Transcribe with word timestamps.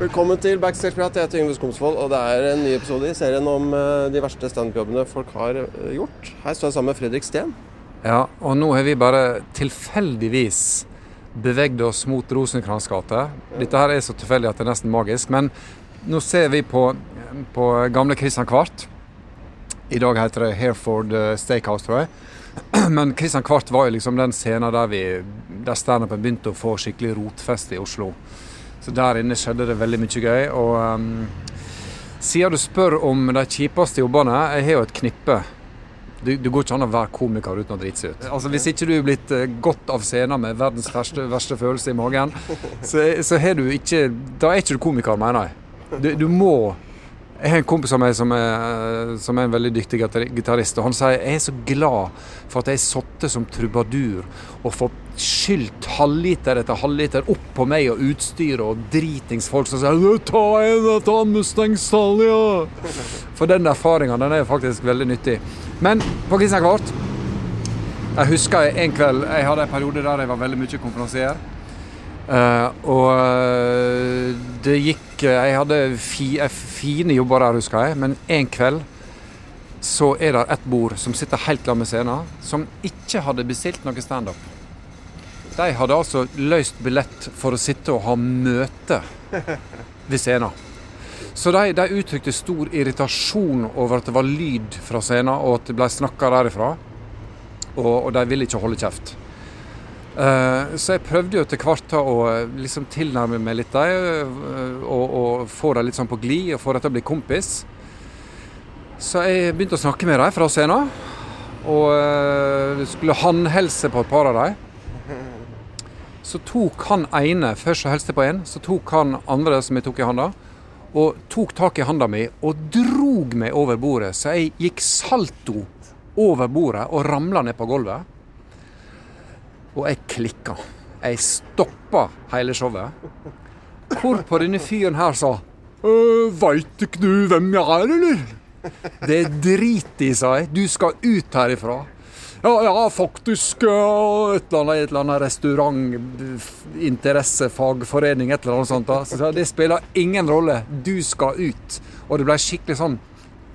Velkommen 0.00 0.38
til 0.40 0.56
Backstage-prat. 0.56 1.12
Jeg 1.12 1.26
heter 1.26 1.42
Yngve 1.42 1.54
Skomsvold, 1.58 1.98
og 2.00 2.06
det 2.08 2.16
er 2.16 2.46
en 2.54 2.62
ny 2.64 2.70
episode 2.72 3.04
i 3.10 3.16
serien 3.18 3.44
om 3.44 3.66
eh, 3.76 4.06
de 4.08 4.22
verste 4.24 4.48
standup-jobbene 4.48 5.02
folk 5.04 5.28
har 5.36 5.58
eh, 5.60 5.90
gjort. 5.92 6.30
Her 6.40 6.56
står 6.56 6.70
jeg 6.70 6.76
sammen 6.78 6.88
med 6.88 6.96
Fredrik 6.96 7.26
Steen. 7.26 7.50
Ja, 8.00 8.22
og 8.40 8.56
nå 8.56 8.70
har 8.72 8.86
vi 8.86 8.94
bare 8.96 9.42
tilfeldigvis 9.58 10.62
beveget 11.44 11.84
oss 11.84 12.06
mot 12.08 12.32
Rosenkrantz 12.32 12.88
gate. 12.88 13.26
Dette 13.60 13.84
her 13.84 13.92
er 13.92 14.00
så 14.00 14.16
tilfeldig 14.16 14.48
at 14.48 14.56
det 14.56 14.64
er 14.64 14.70
nesten 14.70 14.94
magisk. 14.96 15.28
Men 15.36 15.52
nå 16.08 16.24
ser 16.24 16.48
vi 16.56 16.64
på, 16.64 16.86
på 17.52 17.70
gamle 17.92 18.16
Christian 18.16 18.48
Kvart. 18.48 18.88
I 19.92 20.00
dag 20.00 20.16
heter 20.16 20.48
det 20.48 20.54
Hereford 20.62 21.12
Stakehouse, 21.12 21.44
Steakhouse, 21.44 21.84
tror 21.84 22.06
jeg. 22.06 22.88
Men 22.96 23.12
Christian 23.12 23.44
Kvart 23.44 23.68
var 23.68 23.90
jo 23.90 23.98
liksom 24.00 24.16
den 24.16 24.32
scenen 24.32 24.72
der, 24.72 24.88
vi, 24.88 25.04
der 25.68 25.76
standupen 25.76 26.24
begynte 26.24 26.54
å 26.54 26.56
få 26.56 26.78
skikkelig 26.80 27.18
rotfeste 27.20 27.76
i 27.76 27.84
Oslo. 27.84 28.14
Så 28.80 28.92
der 28.96 29.20
inne 29.20 29.36
skjedde 29.36 29.68
det 29.68 29.78
veldig 29.80 30.00
mye 30.00 30.22
gøy. 30.24 30.42
Og 30.56 30.74
um, 30.80 31.08
siden 32.20 32.54
du 32.54 32.60
spør 32.60 32.98
om 33.04 33.32
de 33.36 33.46
kjipeste 33.46 34.02
jobbene, 34.02 34.36
jeg 34.56 34.68
har 34.68 34.78
jo 34.78 34.84
et 34.86 34.94
knippe. 35.00 35.40
Du, 36.20 36.34
du 36.36 36.50
går 36.52 36.66
ikke 36.66 36.76
an 36.76 36.84
å 36.84 36.90
være 36.92 37.12
komiker 37.16 37.62
uten 37.62 37.76
å 37.76 37.80
drite 37.80 38.02
seg 38.02 38.12
ut. 38.12 38.26
Altså 38.28 38.50
Hvis 38.52 38.68
ikke 38.72 38.88
du 38.88 38.94
er 38.98 39.06
blitt 39.06 39.32
uh, 39.32 39.46
godt 39.64 39.92
av 39.92 40.04
scenen 40.04 40.42
med 40.42 40.58
verdens 40.60 40.90
verste, 40.92 41.24
verste 41.32 41.56
følelse 41.60 41.92
i 41.92 41.96
magen, 41.96 42.34
så, 42.82 43.06
så 43.24 43.40
har 43.40 43.56
du 43.56 43.66
ikke 43.72 44.08
Da 44.40 44.52
er 44.52 44.64
ikke 44.64 44.76
du 44.76 44.84
komiker, 44.84 45.20
mener 45.20 45.48
jeg. 45.48 45.56
Du, 46.00 46.12
du 46.24 46.28
må 46.30 46.54
jeg 47.40 47.54
har 47.54 47.62
en 47.62 47.68
kompis 47.68 47.92
av 47.96 48.00
meg 48.02 48.12
som 48.16 48.32
er, 48.36 49.14
som 49.22 49.38
er 49.38 49.46
en 49.46 49.52
veldig 49.54 49.70
dyktig 49.72 50.02
gitarist. 50.36 50.76
og 50.78 50.90
Han 50.90 50.96
sier 50.96 51.14
jeg 51.14 51.38
er 51.38 51.38
så 51.40 51.54
glad 51.66 52.18
for 52.52 52.60
at 52.60 52.68
jeg 52.68 52.82
satte 52.82 53.30
som 53.32 53.46
trubadur 53.48 54.26
og 54.60 54.74
fått 54.76 54.98
skylt 55.20 55.88
halvliter 55.96 56.60
etter 56.60 56.76
halvliter 56.80 57.28
opp 57.32 57.46
på 57.56 57.66
meg 57.68 57.88
og 57.92 58.02
utstyret 58.10 58.60
og 58.64 58.82
dritings 58.92 59.48
folk 59.48 59.68
som 59.68 59.80
sier 59.80 60.18
'Ta 60.18 60.44
en 60.64 61.00
ta 61.00 61.24
Mustang 61.24 61.76
ja! 62.20 62.66
For 63.34 63.46
den 63.46 63.66
erfaringa 63.66 64.18
den 64.18 64.32
er 64.32 64.44
faktisk 64.44 64.84
veldig 64.84 65.06
nyttig. 65.06 65.40
Men 65.80 66.00
på 66.28 66.38
Kristian 66.38 66.60
Kvart 66.60 66.92
Jeg 68.16 68.26
husker 68.26 68.76
en 68.76 68.92
kveld 68.92 69.22
Jeg 69.24 69.46
hadde 69.46 69.62
en 69.62 69.68
periode 69.68 70.02
der 70.02 70.18
jeg 70.18 70.28
var 70.28 70.36
veldig 70.36 70.58
mye 70.58 70.78
konferansier. 70.82 71.36
Uh, 72.28 72.68
og 72.84 73.08
uh, 73.16 74.36
det 74.62 74.76
gikk 74.84 75.09
uh, 75.24 75.34
Jeg 75.48 75.58
hadde 75.58 75.80
fi, 76.00 76.30
fine 76.50 77.16
jobber 77.16 77.44
der, 77.44 77.58
husker 77.60 77.88
jeg. 77.88 77.98
Men 78.00 78.16
en 78.28 78.48
kveld 78.50 78.80
så 79.80 80.12
er 80.20 80.36
det 80.36 80.46
et 80.52 80.64
bord 80.68 80.96
som 81.00 81.14
sitter 81.16 81.40
helt 81.46 81.64
sammen 81.64 81.84
med 81.84 81.88
scenen, 81.88 82.32
som 82.44 82.66
ikke 82.84 83.22
hadde 83.24 83.46
bestilt 83.48 83.84
noe 83.86 84.04
standup. 84.04 84.48
De 85.56 85.70
hadde 85.76 85.96
altså 85.96 86.26
løst 86.36 86.78
billett 86.84 87.30
for 87.36 87.56
å 87.56 87.60
sitte 87.60 87.94
og 87.94 88.04
ha 88.04 88.16
møte 88.16 89.00
ved 90.10 90.20
scenen. 90.20 90.66
Så 91.34 91.52
de, 91.54 91.72
de 91.76 92.00
uttrykte 92.00 92.32
stor 92.34 92.68
irritasjon 92.74 93.64
over 93.70 94.00
at 94.00 94.08
det 94.08 94.14
var 94.14 94.26
lyd 94.26 94.76
fra 94.84 95.00
scenen, 95.04 95.32
og 95.32 95.60
at 95.60 95.70
det 95.70 95.76
ble 95.78 95.88
snakka 95.92 96.30
derifra. 96.34 96.70
Og, 97.76 97.92
og 97.94 98.10
de 98.16 98.24
ville 98.28 98.48
ikke 98.48 98.60
holde 98.60 98.80
kjeft. 98.80 99.14
Uh, 100.20 100.76
så 100.76 100.98
jeg 100.98 101.04
prøvde 101.06 101.38
jo 101.38 101.42
etter 101.46 101.60
hvert 101.64 101.94
å 101.96 102.14
liksom 102.60 102.84
tilnærme 102.92 103.38
meg 103.40 103.56
litt 103.62 103.72
dem, 103.72 104.34
uh, 104.44 104.82
og, 104.84 105.04
og, 105.16 105.44
få 105.48 105.70
dem 105.78 105.86
litt 105.88 105.96
sånn 105.96 106.10
på 106.10 106.18
glid, 106.20 106.50
og 106.56 106.60
få 106.60 106.74
dem 106.76 106.84
til 106.84 106.92
å 106.92 106.96
bli 106.98 107.04
kompis. 107.08 107.48
Så 109.00 109.22
jeg 109.24 109.54
begynte 109.56 109.78
å 109.78 109.80
snakke 109.80 110.04
med 110.10 110.20
dem 110.20 110.34
fra 110.36 110.50
scenen, 110.52 110.90
og 111.70 112.84
skulle 112.88 113.16
håndhilse 113.20 113.88
på 113.92 114.02
et 114.04 114.10
par 114.12 114.28
av 114.28 114.36
dem. 114.36 114.60
Så 116.24 116.38
tok 116.44 116.84
han 116.88 117.08
ene, 117.16 117.54
først 117.56 117.88
og 117.88 117.94
hilste 117.94 118.14
på 118.16 118.24
én, 118.24 118.44
så 118.48 118.60
tok 118.64 118.92
han 118.92 119.16
andre 119.24 119.58
som 119.64 119.76
jeg 119.76 119.88
tok 119.88 120.00
i 120.00 120.06
handa, 120.08 120.30
og 120.92 121.20
tok 121.32 121.52
tak 121.56 121.80
i 121.80 121.86
handa 121.86 122.08
mi 122.10 122.26
og 122.44 122.68
drog 122.72 123.36
meg 123.40 123.56
over 123.56 123.80
bordet, 123.80 124.12
så 124.18 124.36
jeg 124.36 124.52
gikk 124.60 124.82
salto 124.84 125.64
over 126.20 126.50
bordet 126.50 126.88
og 126.90 127.06
ramla 127.08 127.44
ned 127.46 127.56
på 127.56 127.68
gulvet. 127.70 128.19
Og 129.76 129.86
jeg 129.88 130.00
klikka. 130.10 130.56
Jeg 131.00 131.20
stoppa 131.22 132.08
hele 132.34 132.54
showet. 132.56 132.90
Hvorpå 134.00 134.38
denne 134.42 134.60
fyren 134.62 134.94
her 134.98 135.16
sa 135.18 135.36
Veit 135.80 136.82
ikke 136.84 137.00
du 137.00 137.08
hvem 137.30 137.46
jeg 137.54 137.62
er, 137.76 137.92
eller? 137.96 138.18
Det 139.08 139.20
driter 139.40 140.04
i, 140.04 140.10
sa 140.14 140.34
jeg. 140.36 140.50
Du 140.52 140.60
skal 140.68 140.92
ut 141.00 141.38
herifra. 141.40 141.78
Ja, 142.42 142.52
ja, 142.66 142.74
faktisk. 142.92 143.64
Et 143.64 144.52
eller 144.52 144.60
annet, 144.60 144.82
et 144.82 144.90
eller 144.90 145.00
annet 145.00 145.22
restaurant, 145.22 145.80
interessefagforening, 146.90 148.30
et 148.32 148.44
eller 148.44 148.58
annet 148.58 148.68
sånt. 148.68 148.86
da. 148.88 149.00
Så 149.08 149.32
det 149.32 149.46
spiller 149.48 149.80
ingen 149.94 150.28
rolle. 150.28 150.62
Du 150.84 151.02
skal 151.04 151.40
ut. 151.40 151.80
Og 152.08 152.20
det 152.20 152.28
ble 152.28 152.36
skikkelig 152.40 152.76
sånn 152.80 153.00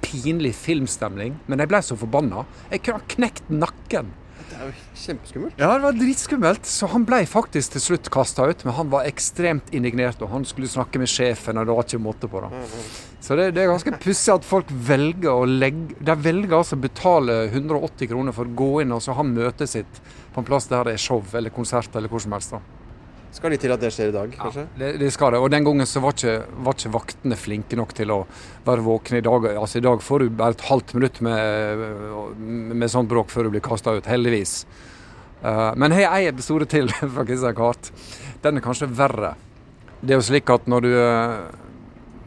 pinlig 0.06 0.53
filmstemning. 0.58 1.38
Men 1.46 1.62
jeg 1.62 1.70
ble 1.70 1.82
så 1.86 1.97
forbanna. 1.97 2.46
Jeg 2.74 2.82
kunne 2.86 3.02
ha 3.02 3.14
knekt 3.16 3.50
nakken. 3.53 4.14
Det 4.55 4.63
er 4.63 4.69
jo 4.69 4.99
kjempeskummelt. 5.01 5.57
Ja, 5.59 5.69
det 5.73 5.83
var 5.83 5.97
dritskummelt. 5.99 6.69
Så 6.69 6.88
han 6.91 7.03
ble 7.07 7.21
faktisk 7.27 7.75
til 7.75 7.83
slutt 7.83 8.09
kasta 8.13 8.47
ut. 8.47 8.63
Men 8.66 8.77
han 8.77 8.91
var 8.93 9.09
ekstremt 9.09 9.73
indignert, 9.75 10.21
og 10.23 10.31
han 10.31 10.47
skulle 10.47 10.69
snakke 10.71 11.01
med 11.01 11.11
sjefen, 11.11 11.59
og 11.59 11.67
det 11.67 11.75
var 11.75 11.88
ikke 11.89 12.01
måte 12.05 12.29
på. 12.31 12.43
det. 12.45 12.63
Så 13.25 13.35
det, 13.35 13.49
det 13.57 13.66
er 13.66 13.71
ganske 13.73 13.95
pussig 14.03 14.33
at 14.35 14.45
folk 14.45 14.69
velger 14.69 15.31
å 15.31 15.47
legge 15.49 15.95
De 16.05 16.13
velger 16.27 16.53
altså 16.53 16.77
å 16.77 16.83
betale 16.83 17.38
180 17.49 18.11
kroner 18.11 18.35
for 18.35 18.45
å 18.45 18.57
gå 18.63 18.71
inn 18.83 18.93
og 18.93 19.01
så 19.01 19.16
ha 19.17 19.25
møtet 19.25 19.71
sitt 19.71 20.01
på 20.35 20.43
en 20.43 20.47
plass 20.47 20.67
der 20.69 20.85
det 20.85 20.97
er 20.97 21.01
show 21.01 21.23
eller 21.33 21.53
konsert 21.53 21.95
eller 21.95 22.11
hvor 22.11 22.22
som 22.22 22.35
helst. 22.37 22.53
da. 22.53 22.61
Skal 23.35 23.51
litt 23.51 23.66
til 23.66 23.73
at 23.75 23.81
det 23.84 23.90
skjer 23.91 24.13
i 24.13 24.16
dag, 24.16 24.35
kanskje? 24.40 24.63
Ja, 24.63 24.79
det, 24.79 24.90
det, 25.01 25.09
skal 25.12 25.34
det. 25.35 25.41
Og 25.44 25.50
den 25.51 25.66
gangen 25.68 25.88
så 25.90 26.00
var 26.00 26.16
ikke, 26.16 26.35
var 26.63 26.78
ikke, 26.78 26.91
vaktene 26.94 27.35
flinke 27.35 27.75
nok 27.75 27.91
til 27.97 28.13
å 28.16 28.22
være 28.63 28.85
våkne 28.85 29.19
i 29.19 29.25
dag. 29.25 29.47
Altså 29.59 29.81
I 29.81 29.84
dag 29.84 30.03
får 30.03 30.23
du 30.23 30.38
bare 30.40 30.56
et 30.56 30.63
halvt 30.69 30.94
minutt 30.96 31.19
med, 31.25 31.84
med 32.79 32.91
sånt 32.94 33.12
bråk 33.12 33.34
før 33.34 33.50
du 33.50 33.57
blir 33.57 33.66
kasta 33.66 33.97
ut, 33.97 34.07
heldigvis. 34.07 34.62
Uh, 35.44 35.75
men 35.75 35.91
jeg 35.91 36.07
har 36.07 36.16
ei 36.16 36.29
episode 36.29 36.69
til 36.72 36.88
fra 37.18 37.28
Kristian 37.28 37.57
Kart. 37.57 37.91
Den 38.46 38.62
er 38.62 38.63
kanskje 38.63 38.88
verre. 38.88 39.34
Det 40.00 40.16
er 40.16 40.22
jo 40.22 40.28
slik 40.29 40.56
at 40.56 40.72
når 40.72 40.88
du 40.88 40.94
uh, 40.96 41.35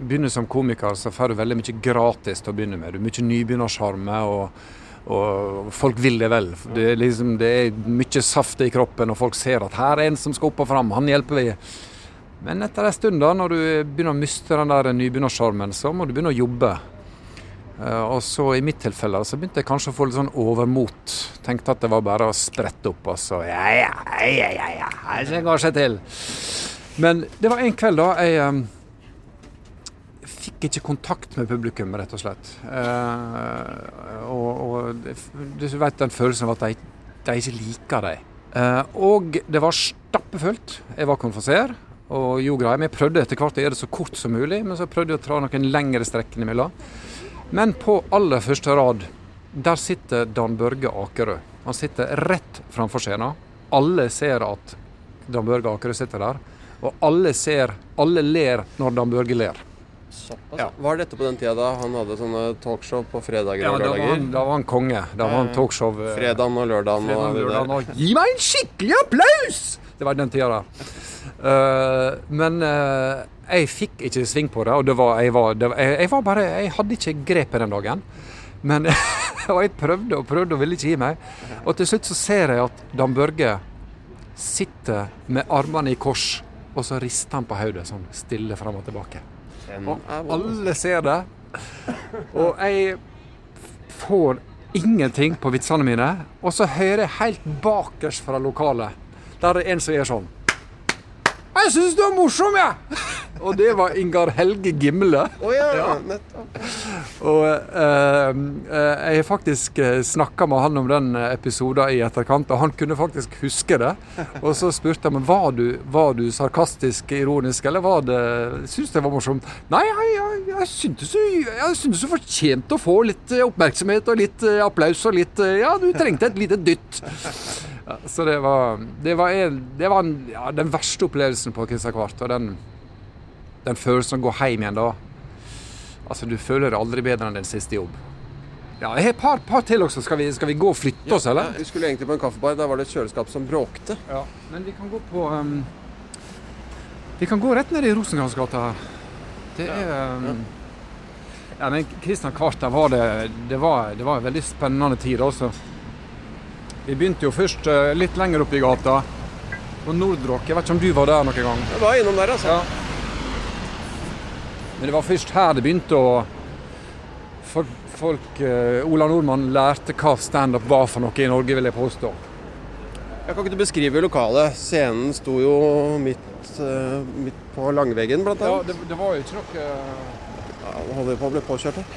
begynner 0.03 0.35
som 0.35 0.51
komiker, 0.51 0.93
så 0.93 1.15
får 1.15 1.33
du 1.33 1.41
veldig 1.41 1.57
mye 1.63 1.79
gratis 1.89 2.45
til 2.45 2.53
å 2.53 2.59
begynne 2.59 2.77
med. 2.77 2.93
Du 2.93 3.01
har 3.01 3.09
mye 3.09 3.27
nybegynnersjarme. 3.31 4.21
og 4.29 4.77
og 5.09 5.71
folk 5.73 5.99
vil 6.03 6.19
det 6.21 6.29
vel. 6.29 6.51
Det 6.75 6.91
er, 6.93 6.99
liksom, 7.01 7.37
det 7.41 7.49
er 7.49 7.79
mye 7.89 8.23
saft 8.25 8.61
i 8.65 8.71
kroppen, 8.73 9.13
og 9.13 9.19
folk 9.19 9.37
ser 9.39 9.65
at 9.65 9.79
her 9.79 10.03
er 10.03 10.11
en 10.11 10.19
som 10.21 10.35
skal 10.37 10.51
opp 10.51 10.61
og 10.65 10.69
fram, 10.69 10.93
han 10.97 11.09
hjelper 11.09 11.41
vi. 11.41 11.47
Men 12.45 12.63
etter 12.63 12.87
en 12.87 12.95
stund, 12.95 13.19
da, 13.23 13.33
når 13.35 13.55
du 13.55 13.59
begynner 13.89 14.13
å 14.13 14.19
miste 14.19 14.55
den 14.61 14.71
der 14.71 14.93
nybegynnersjarmen, 14.95 15.75
så 15.75 15.95
må 15.97 16.07
du 16.07 16.15
begynne 16.15 16.35
å 16.35 16.39
jobbe. 16.39 16.77
Uh, 17.79 18.17
og 18.17 18.23
så 18.27 18.51
i 18.57 18.63
mitt 18.65 18.81
tilfelle 18.83 19.21
så 19.23 19.37
begynte 19.39 19.63
jeg 19.63 19.69
kanskje 19.69 19.93
å 19.93 19.97
få 19.97 20.09
litt 20.09 20.19
sånn 20.19 20.33
overmot. 20.39 21.19
Tenkte 21.47 21.75
at 21.75 21.83
det 21.83 21.91
var 21.93 22.05
bare 22.07 22.29
å 22.29 22.35
sprette 22.37 22.91
opp, 22.91 23.13
og 23.15 23.21
så 23.23 23.43
ja, 23.47 23.65
ja, 23.75 23.93
ja, 24.27 24.49
ja, 24.55 24.73
ja, 24.83 25.21
det 25.31 25.45
går 25.47 25.63
seg 25.63 25.77
til. 25.79 26.01
Men 26.99 27.23
det 27.39 27.53
var 27.53 27.63
en 27.63 27.79
kveld 27.79 28.03
da 28.03 28.09
jeg 28.19 28.43
um, 28.43 28.65
fikk 30.59 30.73
ikke 30.73 30.87
kontakt 30.89 31.37
med 31.39 31.47
publikum, 31.49 31.93
rett 31.95 32.13
og 32.15 32.21
slett. 32.21 32.49
Eh, 32.67 34.25
og, 34.27 34.63
og, 34.65 35.11
du 35.59 35.67
vet 35.79 36.01
den 36.01 36.11
følelsen 36.11 36.49
av 36.49 36.57
at 36.57 36.65
de, 36.65 36.89
de 37.29 37.37
ikke 37.39 37.55
liker 37.55 38.07
deg. 38.09 38.25
Eh, 38.59 38.81
og 38.99 39.39
det 39.47 39.63
var 39.63 39.77
stappfullt. 39.77 40.81
Jeg 40.97 41.09
var 41.09 41.21
konferansier 41.21 41.77
og 42.09 42.41
gjorde 42.43 42.65
greier. 42.65 42.83
Vi 42.83 42.91
prøvde 42.91 43.23
etter 43.23 43.39
hvert 43.39 43.61
å 43.61 43.63
gjøre 43.63 43.77
det 43.77 43.83
så 43.83 43.91
kort 43.93 44.19
som 44.19 44.35
mulig, 44.35 44.65
men 44.65 44.79
så 44.79 44.89
prøvde 44.91 45.15
jeg 45.15 45.21
å 45.21 45.27
dra 45.29 45.39
noen 45.45 45.69
lengre 45.71 46.09
strekk 46.09 46.35
innimellom. 46.35 46.75
Men 47.55 47.77
på 47.79 48.01
aller 48.15 48.43
første 48.45 48.75
rad, 48.75 49.07
der 49.55 49.81
sitter 49.81 50.27
Dan 50.27 50.59
Børge 50.59 50.91
Akerø. 50.91 51.39
Han 51.69 51.77
sitter 51.77 52.19
rett 52.27 52.63
framfor 52.75 53.05
scenen. 53.05 53.47
Alle 53.71 54.09
ser 54.11 54.43
at 54.43 54.75
Dan 55.29 55.47
Børge 55.47 55.71
Akerø 55.71 55.95
sitter 55.95 56.25
der. 56.25 56.43
Og 56.83 56.99
alle 57.05 57.31
ser, 57.35 57.73
alle 57.99 58.27
ler 58.27 58.67
når 58.79 58.99
Dan 58.99 59.15
Børge 59.15 59.39
ler. 59.39 59.68
Såpass. 60.19 60.61
Ja. 60.61 60.69
Var 60.85 61.01
dette 61.01 61.19
på 61.19 61.25
den 61.25 61.39
tida 61.41 61.55
da 61.57 61.71
han 61.81 61.95
hadde 61.99 62.19
sånne 62.21 62.43
talkshow 62.65 63.05
på 63.13 63.23
fredager 63.25 63.65
ja, 63.65 63.73
og 63.73 63.83
lørdager? 63.83 64.15
Ja, 64.15 64.31
da 64.35 64.45
var 64.49 64.57
han 64.57 64.67
konge. 64.69 65.03
Da 65.15 65.29
var 65.29 65.43
han 65.43 65.53
talkshow 65.57 66.03
eh, 66.03 66.15
Fredagen 66.19 66.59
og 66.59 66.71
lørdagen. 66.73 67.11
Og, 67.15 67.39
lørdagen 67.39 67.75
og 67.79 67.93
Gi 67.99 68.13
meg 68.19 68.35
en 68.35 68.43
skikkelig 68.49 68.97
applaus! 69.05 69.63
Det 69.99 70.07
var 70.07 70.19
den 70.19 70.31
tida, 70.35 70.61
da. 70.61 70.89
Uh, 71.39 72.19
men 72.35 72.63
uh, 72.63 73.25
jeg 73.49 73.71
fikk 73.71 74.03
ikke 74.09 74.25
sving 74.27 74.51
på 74.53 74.65
det, 74.67 74.75
og 74.75 74.87
det 74.87 74.95
var, 74.99 75.19
jeg, 75.23 75.35
var, 75.35 75.55
det, 75.59 75.71
jeg, 75.79 75.95
jeg, 76.03 76.11
var 76.11 76.25
bare 76.27 76.45
Jeg 76.49 76.73
hadde 76.75 76.99
ikke 76.99 77.17
grepet 77.33 77.65
den 77.65 77.75
dagen. 77.75 78.05
Men 78.67 78.89
Og 79.55 79.63
jeg 79.65 79.73
prøvde 79.81 80.19
og 80.19 80.27
prøvde 80.29 80.57
og 80.57 80.61
ville 80.61 80.77
ikke 80.77 80.91
gi 80.91 81.01
meg. 81.01 81.17
Og 81.65 81.77
til 81.79 81.89
slutt 81.89 82.09
så 82.09 82.17
ser 82.19 82.53
jeg 82.53 82.67
at 82.67 82.85
Dan 82.97 83.17
Børge 83.17 83.57
sitter 84.39 85.09
med 85.27 85.49
armene 85.51 85.95
i 85.95 85.99
kors, 85.99 86.43
og 86.75 86.85
så 86.87 87.01
rister 87.03 87.41
han 87.41 87.49
på 87.49 87.57
hodet 87.59 87.89
sånn 87.89 88.05
stille 88.15 88.59
fram 88.61 88.79
og 88.79 88.87
tilbake. 88.87 89.23
Og 89.87 90.33
alle 90.37 90.75
ser 90.75 91.03
det. 91.05 91.19
Og 92.35 92.59
jeg 92.61 92.97
får 94.01 94.41
ingenting 94.79 95.37
på 95.41 95.53
vitsene 95.53 95.85
mine. 95.87 96.09
Og 96.43 96.53
så 96.55 96.69
hører 96.71 97.05
jeg 97.07 97.17
helt 97.19 97.47
bakerst 97.63 98.25
fra 98.25 98.41
lokalet, 98.43 98.97
der 99.41 99.57
det 99.57 99.65
er 99.65 99.73
en 99.75 99.81
som 99.83 99.97
gjør 99.97 100.13
sånn 100.13 100.29
Jeg 101.59 101.73
syns 101.75 101.97
du 101.99 102.05
er 102.07 102.15
morsom, 102.17 102.57
jeg! 102.59 103.05
Og 103.39 103.55
det 103.55 103.71
var 103.79 103.95
Ingar 103.95 104.33
Helge 104.35 104.73
Gimle. 104.75 105.21
Oh, 105.39 105.53
ja, 105.55 105.69
Ja. 105.79 105.93
Og 107.23 107.45
eh, 107.47 108.31
eh, 108.35 109.05
jeg 109.13 109.21
har 109.21 109.27
faktisk 109.27 109.79
snakka 110.07 110.47
med 110.51 110.63
han 110.65 110.81
om 110.81 110.89
den 110.91 111.13
episoden 111.21 111.93
i 111.95 112.01
etterkant, 112.03 112.51
og 112.51 112.59
han 112.63 112.75
kunne 112.79 112.97
faktisk 112.99 113.37
huske 113.43 113.79
det. 113.79 113.93
Og 114.43 114.57
så 114.59 114.73
spurte 114.75 115.07
jeg 115.07 115.15
meg 115.15 115.27
var 115.29 115.55
du, 115.55 115.79
var 115.91 116.19
du 116.19 116.25
sarkastisk 116.35 117.15
ironisk, 117.15 117.67
eller 117.71 117.85
var 117.85 118.03
det 118.07 118.19
Syns 118.71 118.91
du 118.91 118.99
det 118.99 119.05
var 119.07 119.15
morsomt? 119.15 119.47
Nei, 119.71 119.85
jeg, 119.87 120.11
jeg, 120.17 120.43
jeg 120.51 120.69
syntes 120.73 121.15
du, 121.15 121.19
jeg 121.47 121.79
syntes 121.79 122.03
du 122.03 122.11
fortjente 122.11 122.75
å 122.75 122.83
få 122.83 122.99
litt 123.07 123.35
eh, 123.35 123.45
oppmerksomhet 123.47 124.11
og 124.11 124.19
litt 124.23 124.47
eh, 124.47 124.61
applaus 124.65 125.05
og 125.07 125.19
litt 125.19 125.43
eh, 125.45 125.61
Ja, 125.63 125.77
du 125.79 125.91
trengte 125.95 126.31
et 126.31 126.39
lite 126.43 126.59
dytt. 126.59 127.03
Så 128.07 128.25
det 128.25 128.39
var, 128.45 128.81
det 129.03 129.15
var, 129.15 129.31
en, 129.31 129.63
det 129.79 129.89
var 129.89 130.05
en, 130.05 130.17
ja, 130.33 130.51
den 130.53 130.73
verste 130.73 131.07
opplevelsen 131.09 131.55
på 131.57 131.67
Kristian 131.71 131.95
Kvart. 131.97 132.21
Og 132.21 132.29
den, 132.29 132.51
den 133.65 133.79
følelsen 133.79 134.19
av 134.19 134.21
å 134.21 134.29
gå 134.29 134.35
hjem 134.41 134.67
igjen 134.67 134.77
da. 134.77 134.91
Altså, 136.09 136.29
du 136.29 136.37
føler 136.41 136.71
deg 136.73 136.79
aldri 136.81 137.05
bedre 137.05 137.31
enn 137.31 137.39
din 137.41 137.49
siste 137.49 137.79
jobb. 137.79 137.97
Ja, 138.79 138.93
jeg 138.95 139.09
har 139.09 139.11
et 139.11 139.21
par, 139.21 139.41
par 139.43 139.65
til 139.67 139.83
også. 139.83 140.05
Skal 140.05 140.21
vi, 140.21 140.29
skal 140.33 140.53
vi 140.53 140.59
gå 140.59 140.69
og 140.71 140.77
flytte 140.79 141.17
oss, 141.17 141.27
eller? 141.27 141.51
Ja, 141.51 141.59
vi 141.59 141.67
skulle 141.67 141.89
egentlig 141.89 142.07
på 142.07 142.15
en 142.15 142.23
kaffebar. 142.23 142.55
Der 142.59 142.69
var 142.71 142.79
det 142.79 142.87
et 142.87 142.95
kjøleskap 142.95 143.33
som 143.33 143.49
bråkte. 143.49 143.97
Ja. 144.11 144.23
Men 144.53 144.69
vi 144.69 144.77
kan 144.77 144.93
gå 144.93 145.01
på 145.11 145.25
um, 145.33 145.57
Vi 147.19 147.27
kan 147.27 147.41
gå 147.43 147.57
rett 147.57 147.73
ned 147.75 147.89
i 147.89 147.97
Rosenkransgata 147.97 148.69
her. 148.69 148.87
Det 149.59 149.67
er 149.67 150.29
um, 150.29 150.45
ja, 151.59 151.71
men 151.75 151.87
Kristian 152.05 152.33
Kvart, 152.33 152.61
der 152.61 152.71
var 152.71 152.93
det, 152.93 153.31
det, 153.49 153.57
var, 153.59 153.95
det 153.99 154.05
var 154.07 154.21
en 154.21 154.29
veldig 154.29 154.43
spennende 154.47 154.97
tid 154.97 155.21
også. 155.21 155.51
Vi 156.89 156.95
begynte 156.97 157.27
jo 157.27 157.33
først 157.35 157.67
eh, 157.69 157.91
litt 157.99 158.17
lenger 158.17 158.41
oppe 158.47 158.57
i 158.57 158.61
gata, 158.65 159.03
på 159.85 159.93
Nordrock. 159.93 160.47
Jeg 160.49 160.57
vet 160.57 160.65
ikke 160.65 160.77
om 160.77 160.81
du 160.81 160.89
var 160.97 161.11
der 161.11 161.27
noen 161.29 161.45
gang? 161.51 161.61
Jeg 161.75 161.81
var 161.83 161.99
innom 162.01 162.17
der, 162.17 162.33
altså. 162.33 162.55
Ja. 162.55 162.63
Men 164.79 164.89
det 164.89 164.95
var 164.95 165.05
først 165.05 165.33
her 165.35 165.53
det 165.59 165.65
begynte 165.67 165.99
å 165.99 166.11
for 167.49 167.69
folk 167.99 168.41
eh, 168.45 168.81
Ola 168.87 169.09
Nordmann 169.11 169.49
lærte 169.53 169.95
hva 169.99 170.13
standup 170.21 170.65
var 170.71 170.87
for 170.89 171.05
noe 171.05 171.21
i 171.25 171.29
Norge, 171.29 171.57
vil 171.59 171.69
jeg 171.69 171.77
påstå. 171.77 172.11
Jeg 173.29 173.37
kan 173.37 173.45
ikke 173.45 173.53
du 173.53 173.61
beskrive 173.61 174.01
lokalet. 174.05 174.57
Scenen 174.57 175.13
sto 175.17 175.35
jo 175.45 175.55
midt, 176.01 176.29
eh, 176.65 176.99
midt 177.27 177.41
på 177.57 177.69
langveggen, 177.77 178.25
blant 178.25 178.41
Ja, 178.45 178.55
annet. 178.63 178.71
det, 178.73 178.79
det 178.89 178.97
var 179.01 179.17
jo 179.17 179.25
ikke 179.27 179.41
noe 179.43 179.65
Ja, 180.69 180.77
nå 180.89 180.95
holder 181.03 181.13
vi 181.15 181.21
på 181.21 181.29
å 181.29 181.35
bli 181.37 181.45
påkjørt 181.53 181.81
her. 181.83 181.97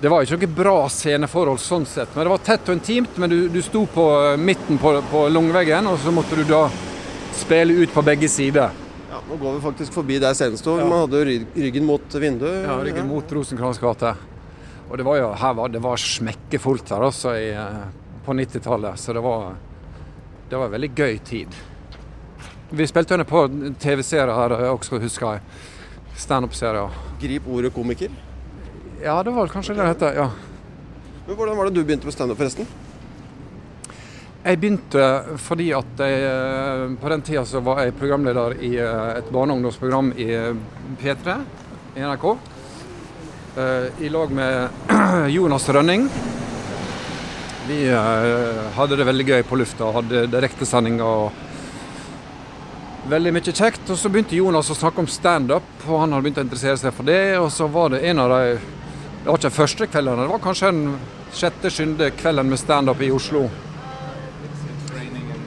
Det 0.00 0.10
var 0.12 0.26
ikke 0.26 0.36
noe 0.36 0.56
bra 0.58 0.74
sceneforhold 0.92 1.60
sånn 1.62 1.86
sett, 1.88 2.10
men 2.12 2.26
det 2.26 2.32
var 2.34 2.42
tett 2.44 2.68
og 2.68 2.76
intimt. 2.76 3.14
Men 3.16 3.32
du, 3.32 3.36
du 3.48 3.62
sto 3.64 3.86
på 3.88 4.04
eh, 4.26 4.34
midten 4.36 4.76
på, 4.80 4.92
på 5.10 5.22
langveggen, 5.32 5.88
og 5.88 5.96
så 6.02 6.12
måtte 6.12 6.36
du 6.36 6.44
da 6.48 6.66
spille 7.36 7.78
ut 7.80 7.94
på 7.94 8.04
begge 8.04 8.28
sider. 8.28 8.74
Ja, 9.08 9.22
nå 9.24 9.38
går 9.40 9.56
vi 9.56 9.62
faktisk 9.64 9.96
forbi 9.96 10.18
der 10.20 10.36
scenen 10.36 10.60
sto. 10.60 10.76
Ja. 10.76 10.84
Man 10.88 11.06
hadde 11.06 11.22
ryggen 11.56 11.88
mot 11.88 12.18
vinduet. 12.20 12.66
Ja, 12.66 12.76
ryggen 12.84 13.08
mot 13.08 13.32
Rosenkrantz 13.32 13.80
gate. 13.80 14.12
Og 14.90 15.00
det 15.00 15.06
var 15.08 15.16
jo, 15.22 15.30
her 15.40 15.56
var 15.56 15.72
det 15.72 15.82
var 15.82 16.04
smekkefullt 16.04 16.92
her 16.92 17.08
også 17.08 17.32
i, 17.40 17.48
eh, 17.56 17.80
på 18.26 18.36
90-tallet, 18.36 19.00
så 19.00 19.16
det 19.16 19.24
var, 19.24 19.56
det 20.50 20.60
var 20.60 20.68
en 20.68 20.76
veldig 20.76 20.92
gøy 20.92 21.18
tid. 21.24 21.56
Vi 22.70 22.86
spilte 22.86 23.16
under 23.16 23.26
på 23.26 23.46
TV-serier 23.80 24.36
her 24.36 24.58
eh, 24.60 24.68
også, 24.76 25.00
husker 25.00 25.38
jeg. 25.38 25.64
Standup-serier. 26.20 27.04
Grip 27.22 27.48
ordet 27.48 27.72
komiker. 27.74 28.12
Ja, 29.02 29.22
det 29.22 29.30
var 29.30 29.48
kanskje 29.48 29.74
kanskje 29.74 29.74
det 29.74 29.82
det 29.82 30.06
het. 30.06 30.16
Ja. 30.16 30.30
Men 31.26 31.36
hvordan 31.36 31.56
var 31.56 31.64
det 31.64 31.74
du 31.74 31.84
begynte 31.84 32.06
med 32.06 32.14
standup, 32.14 32.38
forresten? 32.38 32.66
Jeg 34.46 34.60
begynte 34.62 35.04
fordi 35.42 35.72
at 35.74 35.98
jeg, 35.98 36.20
eh, 36.22 36.94
på 37.02 37.08
den 37.10 37.22
tida 37.22 37.42
så 37.44 37.60
var 37.60 37.80
jeg 37.82 37.96
programleder 37.98 38.54
i 38.62 38.76
eh, 38.78 39.18
et 39.18 39.32
barne- 39.34 39.52
og 39.52 39.58
ungdomsprogram 39.58 40.12
i 40.16 40.28
eh, 40.30 40.54
P3 41.02 41.34
i 41.96 42.00
NRK. 42.00 42.36
I 44.00 44.08
lag 44.12 44.30
med 44.30 44.68
Jonas 45.34 45.68
Rønning. 45.68 46.10
Vi 47.66 47.78
hadde 48.76 48.96
det 48.96 49.06
veldig 49.08 49.24
gøy 49.26 49.42
på 49.48 49.56
lufta, 49.56 49.88
hadde 49.96 50.26
direktesendinger 50.28 51.04
og 51.04 51.32
veldig 53.08 53.32
mye 53.32 53.54
kjekt. 53.54 53.88
Og 53.88 53.96
så 53.98 54.12
begynte 54.12 54.36
Jonas 54.36 54.70
å 54.70 54.76
snakke 54.76 55.00
om 55.00 55.08
standup, 55.08 55.72
og 55.88 56.02
han 56.02 56.12
hadde 56.12 56.26
begynt 56.26 56.42
å 56.42 56.44
interessere 56.44 56.76
seg 56.76 56.92
for 56.94 57.08
det. 57.08 57.38
Og 57.40 57.48
så 57.54 57.66
var 57.72 57.96
det 57.96 58.04
en 58.10 58.20
av 58.22 58.36
de 58.36 58.75
Det 59.26 59.30
var 59.32 59.38
ikke 59.40 59.48
den 59.48 59.54
første 59.56 59.86
kvelden, 59.90 60.20
det 60.22 60.30
var 60.30 60.38
kanskje 60.38 60.68
den 60.70 60.98
sjette-sjuende 61.34 62.06
kvelden 62.14 62.46
med 62.46 62.60
standup 62.60 63.00
i 63.02 63.08
Oslo. 63.10 63.40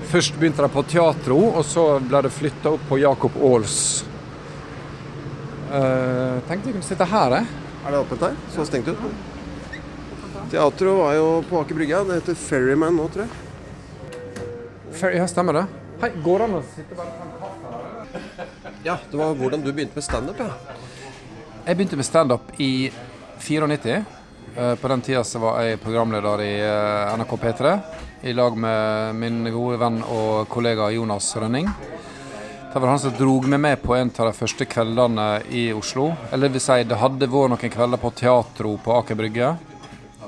Først 0.09 0.35
begynte 0.35 0.65
de 0.65 0.69
på 0.73 0.81
Teatro, 0.83 1.37
og 1.47 1.63
så 1.63 1.85
ble 2.03 2.19
det 2.25 2.31
flytta 2.35 2.73
opp 2.75 2.81
på 2.89 2.97
Jacob 2.99 3.37
Aals. 3.39 3.77
Uh, 5.71 6.41
tenkte 6.49 6.67
vi 6.67 6.73
kunne 6.73 6.83
sitte 6.89 7.07
her, 7.07 7.37
jeg. 7.37 7.47
Er 7.85 7.95
det 7.95 8.01
åpent 8.01 8.25
her? 8.27 8.35
Så 8.51 8.65
stengt 8.67 8.89
ut? 8.91 9.05
Teatro 10.51 10.95
var 10.97 11.15
jo 11.15 11.29
på 11.47 11.61
Aker 11.61 11.79
Brygge. 11.79 12.01
Det 12.09 12.17
heter 12.19 12.39
Ferryman 12.41 12.99
nå, 12.99 13.05
tror 13.13 13.29
jeg. 13.29 14.17
Ferry, 14.91 15.21
ja, 15.21 15.29
stemmer 15.31 15.55
det. 15.55 15.61
Hei, 16.01 16.09
går 16.25 16.43
det 16.43 16.49
an 16.49 16.57
å 16.59 16.61
sitte 16.73 16.99
bare 16.99 17.15
på 17.15 17.29
en 17.29 17.31
kaffe? 17.45 18.49
Ja, 18.89 18.97
det 19.07 19.23
var 19.23 19.39
hvordan 19.39 19.63
du 19.63 19.71
begynte 19.71 19.95
med 20.01 20.07
standup, 20.09 20.43
ja. 20.43 20.51
Jeg 21.63 21.79
begynte 21.79 22.01
med 22.03 22.09
standup 22.09 22.51
i 22.59 22.89
94. 23.39 24.03
Eh, 24.56 24.75
På 24.75 24.88
den 24.88 25.01
tida 25.01 25.24
så 25.24 25.39
var 25.39 25.62
jeg 25.63 25.80
programleder 25.83 26.41
i 26.44 26.53
eh, 26.59 27.15
NRK 27.19 27.36
P3 27.41 27.74
i 28.21 28.33
lag 28.33 28.57
med 28.57 29.15
min 29.15 29.44
gode 29.53 29.77
venn 29.80 30.01
og 30.03 30.50
kollega 30.51 30.89
Jonas 30.91 31.31
Rønning. 31.39 31.69
Det 32.74 32.80
var 32.80 32.91
han 32.91 33.00
som 33.00 33.15
drog 33.18 33.47
meg 33.50 33.59
med 33.63 33.81
på 33.81 33.95
en 33.95 34.12
av 34.12 34.27
de 34.27 34.36
første 34.38 34.65
kveldene 34.69 35.27
i 35.50 35.69
Oslo. 35.74 36.12
Eller 36.31 36.51
det 36.53 36.62
si, 36.62 36.83
det 36.86 37.00
hadde 37.00 37.30
vært 37.31 37.53
noen 37.56 37.74
kvelder 37.74 38.01
på 38.01 38.12
Teatro 38.19 38.75
på 38.83 38.94
Aker 39.00 39.18
Brygge. 39.18 39.53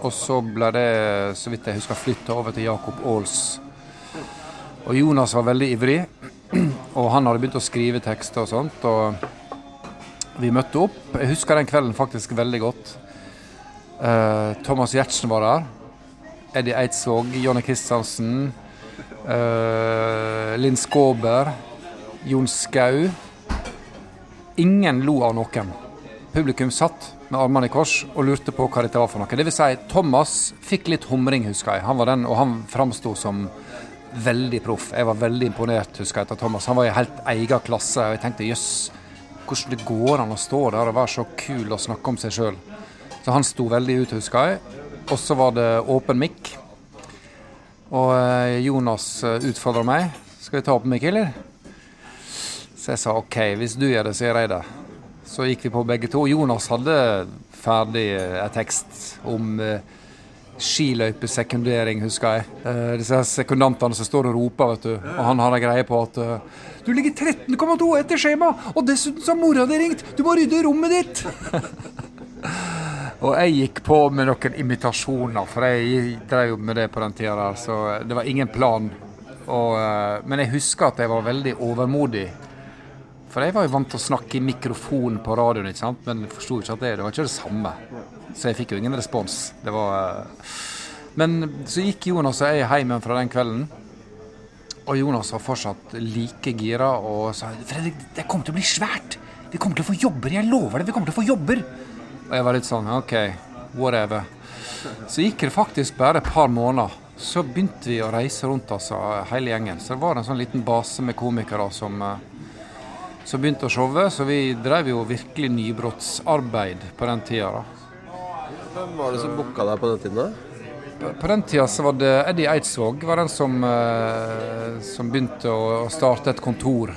Og 0.01 0.09
så 0.15 0.39
ble 0.41 0.71
det, 0.73 0.87
så 1.37 1.51
vidt 1.53 1.67
jeg 1.69 1.77
husker, 1.77 1.99
flytta 1.99 2.33
over 2.33 2.55
til 2.55 2.65
Jakob 2.65 3.03
Aals. 3.05 3.35
Og 4.87 4.95
Jonas 4.97 5.35
var 5.37 5.45
veldig 5.51 5.69
ivrig, 5.75 5.99
og 6.97 7.11
han 7.13 7.29
hadde 7.29 7.43
begynt 7.43 7.59
å 7.59 7.61
skrive 7.61 8.01
tekster 8.01 8.47
og 8.47 8.49
sånt. 8.49 8.89
og 8.89 9.40
vi 10.39 10.51
møtte 10.53 10.79
opp. 10.85 10.97
Jeg 11.17 11.31
husker 11.33 11.59
den 11.59 11.69
kvelden 11.69 11.95
faktisk 11.97 12.35
veldig 12.37 12.61
godt. 12.63 12.93
Uh, 14.01 14.57
Thomas 14.65 14.95
Giertsen 14.95 15.29
var 15.31 15.45
der. 15.45 15.65
Eddie 16.61 16.75
Eidsvåg, 16.75 17.31
Jonny 17.39 17.61
Kristiansen, 17.63 18.51
uh, 19.27 20.53
Linn 20.59 20.79
Skåber, 20.79 21.51
Jon 22.27 22.47
Skau. 22.47 23.05
Ingen 24.61 25.03
lo 25.07 25.21
av 25.27 25.35
noen. 25.37 25.71
Publikum 26.31 26.71
satt 26.71 27.11
med 27.31 27.39
armene 27.39 27.67
i 27.67 27.71
kors 27.71 28.01
og 28.11 28.25
lurte 28.27 28.53
på 28.55 28.67
hva 28.71 28.83
dette 28.85 28.99
var 28.99 29.09
for 29.11 29.23
noe. 29.23 29.27
Det 29.31 29.47
vil 29.47 29.55
si, 29.55 29.69
Thomas 29.91 30.35
fikk 30.63 30.91
litt 30.91 31.07
humring, 31.11 31.47
husker 31.47 31.77
jeg. 31.77 31.85
Han 31.87 31.99
var 31.99 32.11
den, 32.11 32.25
og 32.27 32.37
han 32.39 32.57
framsto 32.71 33.13
som 33.19 33.45
veldig 34.11 34.59
proff. 34.63 34.89
Jeg 34.95 35.07
var 35.07 35.19
veldig 35.19 35.51
imponert 35.51 36.01
husker 36.01 36.21
jeg, 36.21 36.27
etter 36.27 36.39
Thomas. 36.39 36.67
Han 36.67 36.79
var 36.79 36.89
i 36.89 36.95
helt 36.95 37.21
egen 37.33 37.63
klasse. 37.67 38.03
og 38.03 38.15
Jeg 38.15 38.23
tenkte 38.25 38.47
jøss, 38.49 38.67
hvordan 39.47 39.75
det 39.75 39.85
går 39.87 40.23
an 40.23 40.33
å 40.33 40.39
stå 40.39 40.61
der 40.75 40.91
og 40.91 40.97
være 40.97 41.13
så 41.15 41.25
kul 41.37 41.71
og 41.71 41.81
snakke 41.81 42.13
om 42.13 42.19
seg 42.21 42.35
sjøl. 42.35 42.59
Så 43.21 43.35
han 43.35 43.45
sto 43.45 43.67
veldig 43.69 43.99
ut, 44.01 44.15
husker 44.17 44.51
jeg. 44.51 44.81
Og 45.11 45.17
så 45.19 45.37
var 45.37 45.55
det 45.57 45.69
åpen 45.91 46.19
mic. 46.21 46.53
Og 47.91 48.13
eh, 48.15 48.61
Jonas 48.65 49.07
eh, 49.27 49.47
utfordra 49.51 49.83
meg. 49.85 50.11
Skal 50.41 50.61
vi 50.61 50.65
ta 50.65 50.75
åpen 50.77 50.93
mic, 50.93 51.03
eller? 51.05 51.33
Så 52.81 52.93
jeg 52.95 53.01
sa 53.03 53.13
OK, 53.19 53.37
hvis 53.59 53.75
du 53.77 53.85
gjør 53.89 54.09
det, 54.09 54.15
så 54.17 54.25
gjør 54.25 54.39
jeg 54.41 54.51
det. 54.53 54.61
Så 55.31 55.45
gikk 55.45 55.67
vi 55.67 55.73
på 55.75 55.83
begge 55.87 56.09
to. 56.11 56.23
Jonas 56.27 56.65
hadde 56.71 56.95
ferdig 57.61 58.07
eh, 58.15 58.39
en 58.41 58.53
tekst 58.55 59.19
om 59.27 59.59
eh, 59.61 59.83
skiløypesekundering, 60.61 62.01
husker 62.03 62.39
jeg. 62.39 62.45
Eh, 62.65 62.91
disse 63.01 63.21
sekundantene 63.29 63.97
som 63.97 64.07
står 64.07 64.29
og 64.29 64.37
roper, 64.37 64.73
vet 64.75 64.87
du. 64.89 64.93
Og 65.15 65.23
han 65.29 65.41
har 65.43 65.55
en 65.55 65.63
greie 65.63 65.85
på 65.87 66.01
at 66.05 66.19
eh, 66.21 66.59
du 66.85 66.91
ligger 66.97 67.33
13,2 67.33 67.89
etter 67.99 68.21
skjema, 68.21 68.51
og 68.73 68.85
dessuten 68.87 69.21
så 69.23 69.35
har 69.35 69.41
mora 69.41 69.67
di 69.69 69.79
ringt! 69.81 70.03
Du 70.17 70.23
må 70.25 70.35
rydde 70.37 70.63
rommet 70.65 70.95
ditt! 70.95 71.23
og 73.25 73.35
jeg 73.37 73.57
gikk 73.57 73.83
på 73.85 73.97
med 74.13 74.29
noen 74.31 74.59
imitasjoner, 74.63 75.49
for 75.49 75.67
jeg 75.69 76.15
drev 76.29 76.55
jo 76.55 76.61
med 76.61 76.81
det 76.81 76.87
på 76.93 77.03
den 77.05 77.17
tida 77.17 77.35
der, 77.37 77.59
så 77.61 77.81
det 78.05 78.17
var 78.17 78.29
ingen 78.29 78.49
plan. 78.53 78.89
Og, 79.47 79.75
eh, 79.77 80.23
men 80.25 80.45
jeg 80.45 80.55
husker 80.55 80.91
at 80.91 81.03
jeg 81.03 81.11
var 81.11 81.27
veldig 81.27 81.57
overmodig. 81.59 82.29
For 83.31 83.45
jeg 83.45 83.55
var 83.55 83.63
jo 83.63 83.75
vant 83.77 83.93
til 83.93 84.01
å 84.01 84.07
snakke 84.09 84.37
i 84.37 84.43
mikrofon 84.43 85.21
på 85.23 85.35
radioen, 85.39 85.69
ikke 85.71 85.85
sant? 85.85 86.01
men 86.09 86.25
forsto 86.31 86.59
ikke 86.59 86.75
at 86.75 86.83
det, 86.83 86.97
det 86.97 87.05
var 87.05 87.13
ikke 87.15 87.29
det 87.29 87.33
samme. 87.39 87.75
Så 88.35 88.49
jeg 88.49 88.59
fikk 88.61 88.73
jo 88.73 88.81
ingen 88.81 88.95
respons. 88.95 89.53
Det 89.63 89.73
var 89.73 90.21
eh, 90.21 90.49
Men 91.19 91.63
så 91.67 91.83
gikk 91.83 92.11
Jonas 92.11 92.41
og 92.41 92.55
jeg 92.55 92.67
hjem 92.67 92.97
fra 93.03 93.19
den 93.19 93.31
kvelden. 93.31 93.65
Og 94.87 94.97
Jonas 94.97 95.29
var 95.35 95.43
fortsatt 95.43 95.93
like 96.01 96.53
gira 96.57 96.93
og 96.97 97.35
sa 97.37 97.51
Fredrik, 97.67 97.99
det 98.15 98.25
kommer 98.27 98.47
til 98.47 98.55
å 98.55 98.57
bli 98.57 98.65
svært. 98.65 99.17
Vi 99.51 99.59
kommer 99.59 99.77
til 99.77 99.85
å 99.85 99.91
få 99.91 99.97
jobber, 99.99 100.33
jeg 100.33 100.47
lover 100.47 100.79
det. 100.79 100.87
Vi 100.87 100.95
kommer 100.95 101.11
til 101.11 101.15
å 101.15 101.19
få 101.19 101.27
jobber. 101.27 101.61
Og 102.29 102.33
jeg 102.37 102.47
var 102.47 102.55
litt 102.55 102.67
sånn 102.67 102.89
OK, 102.95 103.13
whatever. 103.75 104.23
Så 105.07 105.25
gikk 105.25 105.45
det 105.45 105.53
faktisk 105.53 105.97
bare 105.99 106.21
et 106.21 106.31
par 106.31 106.49
måneder. 106.49 106.97
Så 107.21 107.43
begynte 107.45 107.91
vi 107.91 107.99
å 108.01 108.09
reise 108.09 108.47
rundt 108.49 108.71
altså, 108.73 108.97
hele 109.29 109.51
gjengen. 109.51 109.79
Så 109.79 109.93
det 109.93 110.01
var 110.01 110.17
en 110.17 110.25
sånn 110.25 110.39
liten 110.39 110.63
base 110.65 111.03
med 111.05 111.17
komikere 111.19 111.67
som, 111.75 112.01
eh, 112.01 112.47
som 113.27 113.43
begynte 113.43 113.67
å 113.67 113.73
showe, 113.73 114.07
så 114.09 114.25
vi 114.25 114.55
drev 114.57 114.89
jo 114.89 115.03
virkelig 115.05 115.51
nybrottsarbeid 115.53 116.87
på 116.97 117.11
den 117.11 117.21
tida. 117.27 117.61
Hvem 118.73 118.97
var 118.97 119.11
det 119.15 119.19
som 119.23 119.35
booka 119.37 119.65
deg 119.67 119.79
på 119.81 119.89
den 119.91 119.99
tiden? 120.05 120.17
da? 121.01 121.11
På 121.19 121.27
den 121.31 121.41
tida 121.49 121.63
så 121.67 121.83
var 121.87 121.95
det 121.97 122.11
Eddie 122.29 122.47
Eidsvåg 122.51 123.03
var 123.09 123.17
den 123.23 123.29
som, 123.29 123.63
eh, 123.63 124.81
som 124.85 125.09
begynte 125.11 125.49
å 125.49 125.87
starte 125.89 126.29
et 126.29 126.41
kontor 126.41 126.91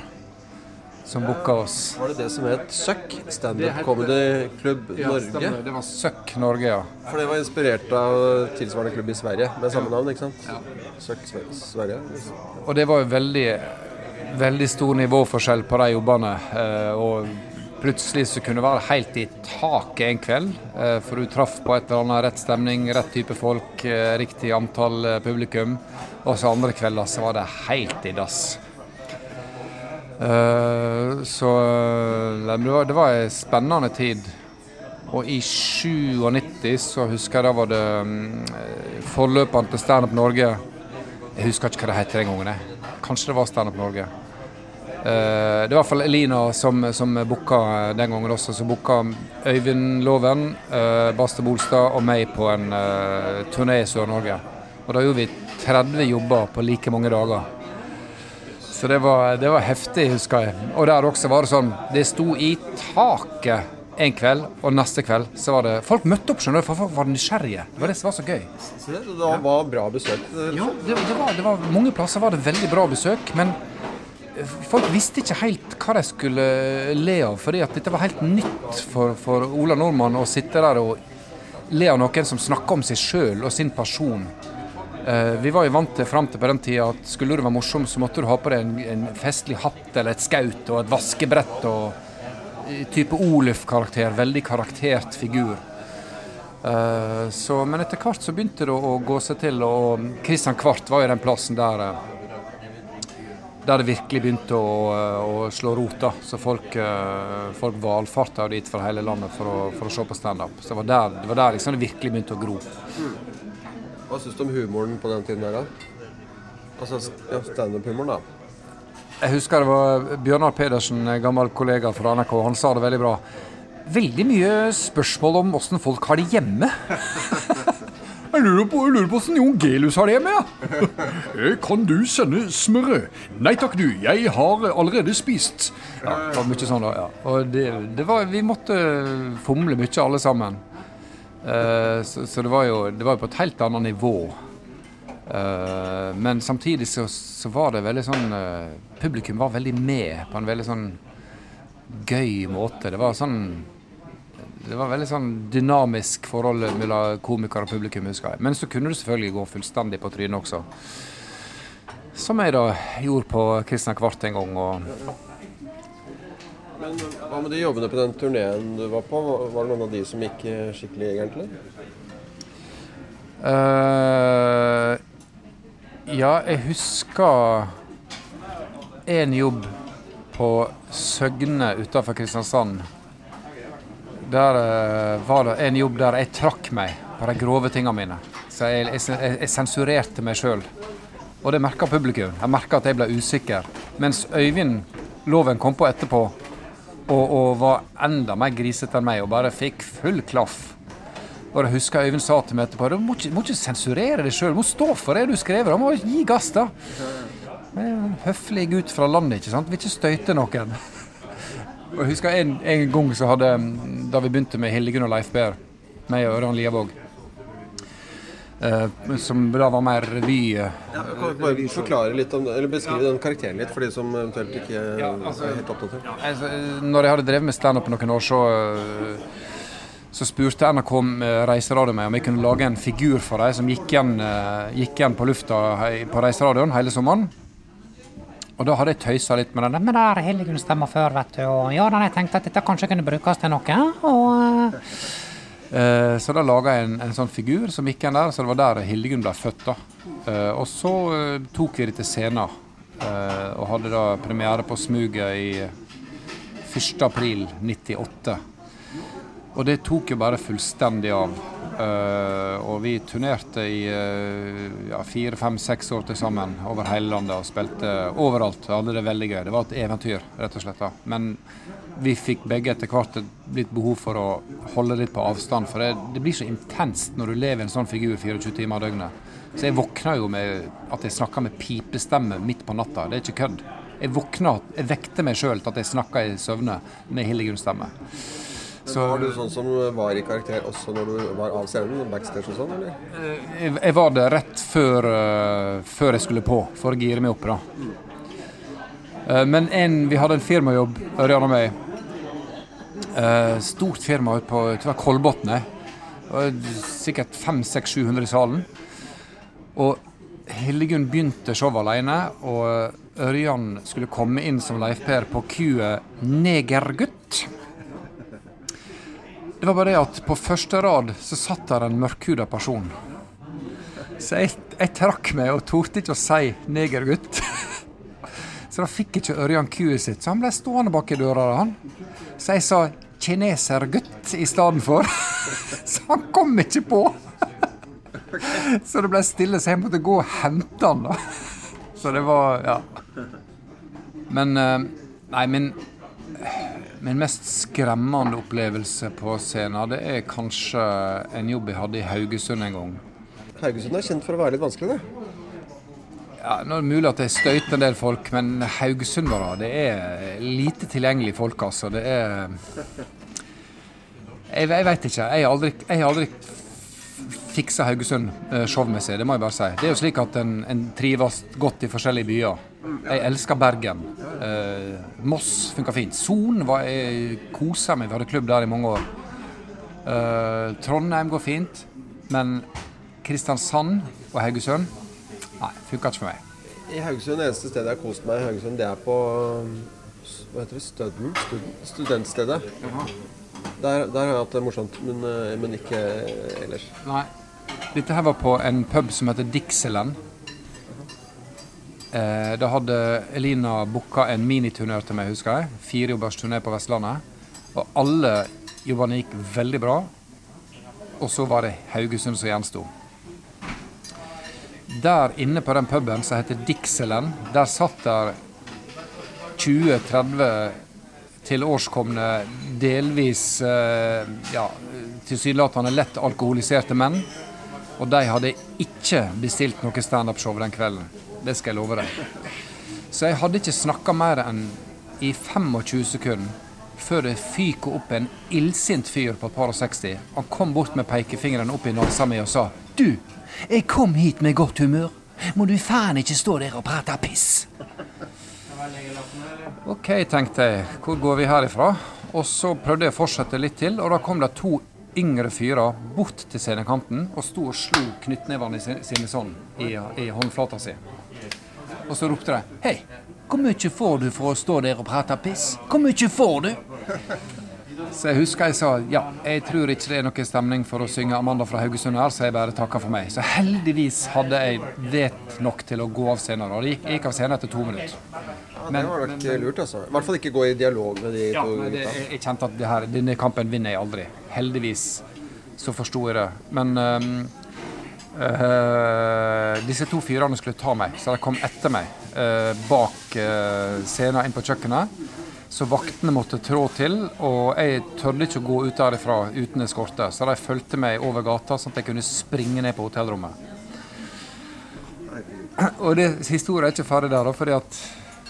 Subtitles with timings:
[1.04, 1.96] som booka oss.
[2.00, 3.16] Var det det som het Søkk?
[3.32, 5.50] Standup Comedy Klubb Norge?
[5.64, 6.82] Det var Søkk Norge, ja.
[7.10, 10.46] For det var inspirert av tilsvarende klubb i Sverige med samme navn, ikke sant?
[10.48, 10.60] Ja.
[11.00, 11.98] Søkk Sve- Sverige.
[12.66, 13.60] Og det var jo veldig,
[14.38, 16.34] veldig stor nivåforskjell på de jobbene.
[16.52, 17.26] eh, Og
[17.84, 20.52] plutselig så kunne det være helt i taket en kveld.
[20.72, 24.52] eh, For du traff på et eller annet rett stemning, rett type folk, eh, riktig
[24.56, 25.76] antall eh, publikum.
[26.24, 28.58] Og så andre kvelder så var det helt i dass.
[31.24, 31.50] Så
[32.46, 34.22] det var, ei en spennende tid.
[35.12, 40.54] Og i 97 så husker jeg da var det mm, forløperen til Standup Norge.
[41.36, 42.78] Jeg husker ikke hva det heter den gangen.
[43.04, 44.06] Kanskje det var Standup Norge.
[45.04, 47.58] Eh, det var i hvert fall Elina som, som booka
[47.96, 48.54] den gangen også.
[48.56, 49.00] Som booka
[49.46, 52.70] Øyvind Loven, uh, Baste Bolstad og meg på en
[53.52, 54.38] turné i Sør-Norge.
[54.86, 55.28] Og da gjorde vi
[55.64, 57.44] 30 jobber på like mange dager.
[58.60, 60.54] Så det var, det var heftig, husker jeg.
[60.76, 62.50] Og der også var det sånn Det sto i
[62.92, 66.78] taket en kveld, og neste kveld så var det Folk møtte opp, skjønner du, for
[66.82, 67.66] folk var nysgjerrige.
[67.76, 68.42] Det var det som var så gøy.
[68.58, 70.24] Så det var bra besøk.
[70.34, 73.93] Ja, det, det, var, det var Mange plasser var det veldig bra besøk, men eh,
[74.68, 76.46] folk visste ikke helt hva de skulle
[76.98, 77.36] le av.
[77.40, 80.98] fordi at dette var helt nytt for, for Ola Nordmann å sitte der og
[81.74, 84.24] le av noen som snakker om seg sjøl og sin person.
[85.06, 87.54] Eh, vi var jo vant til fram til på den tida at skulle du være
[87.54, 90.80] morsom, så måtte du ha på deg en, en festlig hatt eller et skaut og
[90.80, 91.92] et vaskebrett og
[92.70, 94.14] eh, type Oluf-karakter.
[94.16, 95.56] Veldig karaktert figur.
[96.64, 100.88] Uh, så, men etter hvert så begynte det å gå seg til, og Kristian Kvart
[100.88, 102.13] var jo den plassen der eh,
[103.64, 105.98] der det virkelig begynte å, eh, å slå rot.
[106.00, 106.12] da.
[106.22, 110.14] Så folk, eh, folk valfarta dit fra hele landet for å, for å se på
[110.14, 110.60] standup.
[110.60, 112.58] Så det var der, det var der liksom det virkelig begynte å gro.
[114.08, 115.64] Hva syns du om humoren på den tiden her, da?
[116.80, 118.20] Altså ja, standup-humoren, da.
[119.22, 123.18] Jeg husker det var Bjørnar Pedersen, gammel kollega fra NRK, han sa det veldig bra.
[123.94, 126.70] Veldig mye spørsmål om åssen folk har det hjemme.
[128.34, 130.54] Jeg lurer på, jeg lurer på hvordan Jon Gelius har det med.
[131.34, 133.10] Eh, Kan du sende smøret?
[133.42, 133.86] Nei takk, du.
[134.02, 135.68] Jeg har allerede spist.
[136.02, 137.04] Ja, det var mye sånn da, ja.
[137.30, 137.64] Og det,
[137.98, 138.76] det var, vi måtte
[139.46, 140.58] fomle mye alle sammen.
[141.44, 144.14] Uh, så, så det var jo det var jo på et helt annet nivå.
[145.28, 150.40] Uh, men samtidig så, så var det veldig sånn uh, Publikum var veldig med på
[150.40, 150.86] en veldig sånn
[152.08, 152.90] gøy måte.
[152.90, 153.38] Det var sånn
[154.64, 158.40] Det var veldig sånn dynamisk forhold mellom komiker og publikum, husker jeg.
[158.46, 160.62] Men så kunne du selvfølgelig gå fullstendig på trynet også.
[162.16, 162.62] Som jeg da
[163.04, 164.56] gjorde på Kristian Kvart en gang.
[164.56, 164.80] og
[166.80, 169.20] Men hva med de jobbene på den turneen du var på?
[169.52, 171.48] Var det noen av de som gikk eh, skikkelig, egentlig?
[173.44, 174.96] Uh,
[176.08, 177.66] ja, jeg husker
[179.04, 179.66] en jobb
[180.32, 180.50] på
[180.90, 182.80] Søgne utafor Kristiansand.
[184.30, 188.18] Der uh, var det en jobb der jeg trakk meg på de grove tingene mine.
[188.48, 190.62] Så jeg, jeg, jeg sensurerte meg sjøl.
[191.44, 192.32] Og det merka publikum.
[192.40, 193.66] Jeg merka at jeg ble usikker.
[194.00, 194.80] Mens Øyvind
[195.28, 199.84] Loven kom på etterpå og, og var enda mer grisete enn meg og bare fikk
[199.84, 200.72] full klaff.
[201.52, 204.58] Og jeg husker Øyvind sa til meg etterpå du må ikke, sensurere deg sjøl, du
[204.58, 205.70] må stå for det du skriver.
[205.70, 206.66] Du må gi gass, da.
[207.78, 209.70] En høflig gutt fra landet, ikke sant.
[209.70, 210.74] Vil ikke støyte noen.
[211.94, 213.48] Jeg husker en, en gang så hadde
[214.10, 215.54] Da vi begynte med Hildegunn og Leif Bær,
[216.10, 216.90] meg og Ørjan Liavåg,
[218.66, 222.70] eh, som da var mer revy eh, Ja, kan du bare forklare litt om, eller
[222.72, 224.82] Beskrive den karakteren litt for de som eventuelt ikke
[225.14, 226.10] altså- er helt oppdatert.
[226.18, 226.50] Altså,
[226.82, 229.16] når jeg hadde drevet med standup noen år, så, øh,
[230.10, 233.70] så spurte NRK med Reiseradio meg om jeg kunne lage en figur for dem som
[233.70, 234.18] gikk igjen,
[234.74, 235.62] gikk igjen på lufta
[236.10, 237.28] på Reiseradioen hele sommeren.
[238.54, 239.82] Og da hadde jeg tøysa litt med den.
[239.82, 241.42] Men der har Hildegunn stemma før, vet du.
[241.48, 243.78] Og ja, da jeg tenkte at dette kanskje kunne brukes til noe.
[244.06, 244.76] Og,
[245.74, 248.30] øh, så da laga jeg en, en sånn figur som gikk igjen der.
[248.30, 249.66] Så det var der Hildegunn ble født.
[249.66, 249.74] da.
[250.30, 250.94] Eh, og så
[251.56, 252.60] tok vi det til scenen.
[253.02, 255.48] eh, og hadde da premiere på Smuget i
[256.74, 257.02] 1.
[257.02, 258.38] april 98.
[259.54, 261.34] Og det tok jo bare fullstendig av.
[261.74, 264.58] Uh, og vi turnerte i eh,
[264.92, 267.90] ja, fire, fem, seks år til sammen over hele landet og spilte
[268.22, 268.68] overalt.
[268.70, 269.40] Hadde det veldig gøy.
[269.46, 270.78] Det var et eventyr, rett og slett.
[270.78, 270.90] da.
[271.10, 271.32] Men
[272.02, 273.18] vi fikk begge etter hvert
[273.54, 274.28] litt behov for å
[274.76, 275.70] holde litt på avstand.
[275.70, 278.82] For det, det blir så intenst når du lever i en sånn figur 24 timer
[278.82, 279.20] i døgnet.
[279.54, 283.06] Så jeg våkna jo med at jeg snakka med pipestemme midt på natta.
[283.10, 283.62] Det er ikke kødd.
[284.00, 286.80] Jeg våkna, jeg vekte meg sjøl til at jeg snakka i søvne
[287.14, 287.90] med Hildegunns stemme.
[288.84, 292.04] Så, var du sånn som var i karakter også når du var av scenen?
[292.12, 292.96] Backstage og sånn, eller?
[293.56, 297.32] Jeg, jeg var det rett før, uh, før, jeg skulle på, for å gire meg
[297.32, 297.46] opp.
[297.48, 297.56] da.
[299.24, 301.80] Uh, men en, vi hadde en firmajobb, Ørjan og meg.
[303.62, 305.52] Stort firma ute på jeg Kolbotn.
[306.82, 308.64] Sikkert 500-700 i salen.
[309.80, 309.98] Og
[310.50, 317.63] Hildegunn begynte showet alene, og Ørjan skulle komme inn som Leif Per på kuet 'Negergutt'.
[319.64, 322.84] Det var bare det at på første rad så satt der en mørkhuda person.
[324.20, 327.40] Så jeg, jeg, trakk meg og torde ikke å si 'negergutt'.
[328.68, 331.46] Så da fikk ikke Ørjan queuet sitt, så han ble stående bak i døra.
[331.62, 331.72] han.
[332.36, 332.82] Så jeg sa
[333.16, 335.08] 'kinesergutt' i stedet for.
[335.94, 337.02] Så han kom ikke på.
[338.90, 341.08] Så det ble stille, så jeg måtte gå og hente han.
[341.08, 341.16] da.
[341.96, 342.80] Så det var Ja.
[344.28, 344.78] Men eh,
[345.32, 345.72] Nei, min,
[347.04, 350.84] min mest skremmende opplevelse på scenen, det er kanskje
[351.36, 352.94] en jobb jeg hadde i Haugesund en gang.
[353.60, 355.24] Haugesund er kjent for å være litt vanskelig, det?
[356.44, 360.40] Ja, Nå er det mulig at jeg støyter en del folk, men haugesundere det er
[360.44, 361.92] lite tilgjengelige folk, altså.
[361.92, 362.50] Det er
[364.54, 365.24] Jeg, jeg veit ikke.
[365.24, 366.26] Jeg har aldri, jeg har aldri
[367.54, 369.68] fiksa Haugesund eh, showmessig, det må jeg bare si.
[369.80, 372.62] Det er jo slik at en, en trives godt i forskjellige byer.
[373.04, 374.02] Jeg elsker Bergen.
[374.44, 376.16] Eh, Moss funka fint.
[376.16, 379.06] Son var jeg kosa meg, vi hadde klubb der i mange år.
[380.04, 381.84] Eh, Trondheim går fint,
[382.34, 382.58] men
[383.24, 384.02] Kristiansand
[384.34, 384.88] og Haugesund
[385.60, 386.50] nei, funka ikke for meg.
[386.94, 389.18] I Haugesund, Det eneste stedet jeg har kost meg i Haugesund, det er på
[390.54, 391.32] hva heter det, Støden?
[391.84, 392.60] Studentstedet.
[393.82, 395.98] Der, der, har jeg hatt det morsomt, men, eh, men ikke
[396.62, 396.86] ellers.
[397.08, 397.24] Nei.
[397.94, 400.14] Dette her var på en pub som heter Dixieland.
[402.14, 402.96] Eh, da hadde
[403.34, 405.70] Elina booka en miniturnør til meg, husker jeg.
[405.82, 407.22] Firejobbers turné på Vestlandet.
[407.74, 408.34] Og alle
[408.86, 409.96] jobbene gikk veldig bra.
[411.18, 412.84] Og så var det Haugesund som gjensto.
[415.02, 418.34] Der inne på den puben som heter Dixieland, der satt der
[419.58, 420.70] 20-30
[421.44, 422.28] tilårskomne,
[422.80, 424.68] delvis eh, ja,
[425.26, 427.18] tilsynelatende lett alkoholiserte menn.
[428.04, 428.50] Og de hadde
[428.84, 431.06] ikke bestilt noe standup-show den kvelden.
[431.40, 432.18] Det skal jeg love deg.
[433.08, 434.66] Så jeg hadde ikke snakka mer enn
[435.24, 436.60] i 25 sekunder
[437.00, 440.20] før det fyker opp en illsint fyr på et par og 60.
[440.36, 443.16] Han kom bort med pekefingeren opp i nesa mi og sa Du,
[443.70, 445.08] jeg kom hit med godt humør.
[445.56, 447.66] Må du faen ikke stå der og prate piss.
[449.88, 450.88] OK, tenkte jeg.
[451.00, 451.94] Hvor går vi herifra?
[452.36, 454.76] Og så prøvde jeg å fortsette litt til, og da kom det to
[455.16, 460.80] yngre fyrer bort til scenekanten og sto og slo knyttnevene sine sånn i, i håndflata
[460.82, 460.94] si.
[462.08, 462.96] Og så ropte de Hei,
[463.48, 465.74] hvor mye får du for å stå der og prate piss?
[465.88, 466.72] Hvor mye får du?
[468.14, 471.08] Så jeg husker jeg sa ja, jeg tror ikke det er noe stemning for å
[471.10, 473.30] synge Amanda fra Haugesund her, så jeg bare takka for meg.
[473.32, 474.80] Så heldigvis hadde jeg
[475.12, 476.72] vet nok til å gå av scenen.
[476.74, 478.16] Og det gikk, gikk av scenen etter to minutter.
[478.34, 478.44] Ja,
[478.90, 480.04] det var nok men, lurt, altså.
[480.04, 482.02] I hvert fall ikke gå i dialog med de ja, to gutta.
[482.02, 484.26] Jeg, jeg kjente at her, denne kampen vinner jeg aldri.
[484.54, 485.06] Heldigvis
[485.76, 486.48] så forsto jeg det.
[486.74, 487.30] Men um,
[488.38, 494.00] uh, disse to fyrene skulle ta meg, så de kom etter meg uh, bak uh,
[494.06, 495.20] scenen inn på kjøkkenet.
[495.74, 500.28] Så vaktene måtte trå til, og jeg tørde ikke å gå ut derifra uten eskorte.
[500.30, 503.72] Så de fulgte meg over gata, sånn at jeg kunne springe ned på hotellrommet.
[505.98, 507.98] Og det, historien er ikke ferdig der, fordi at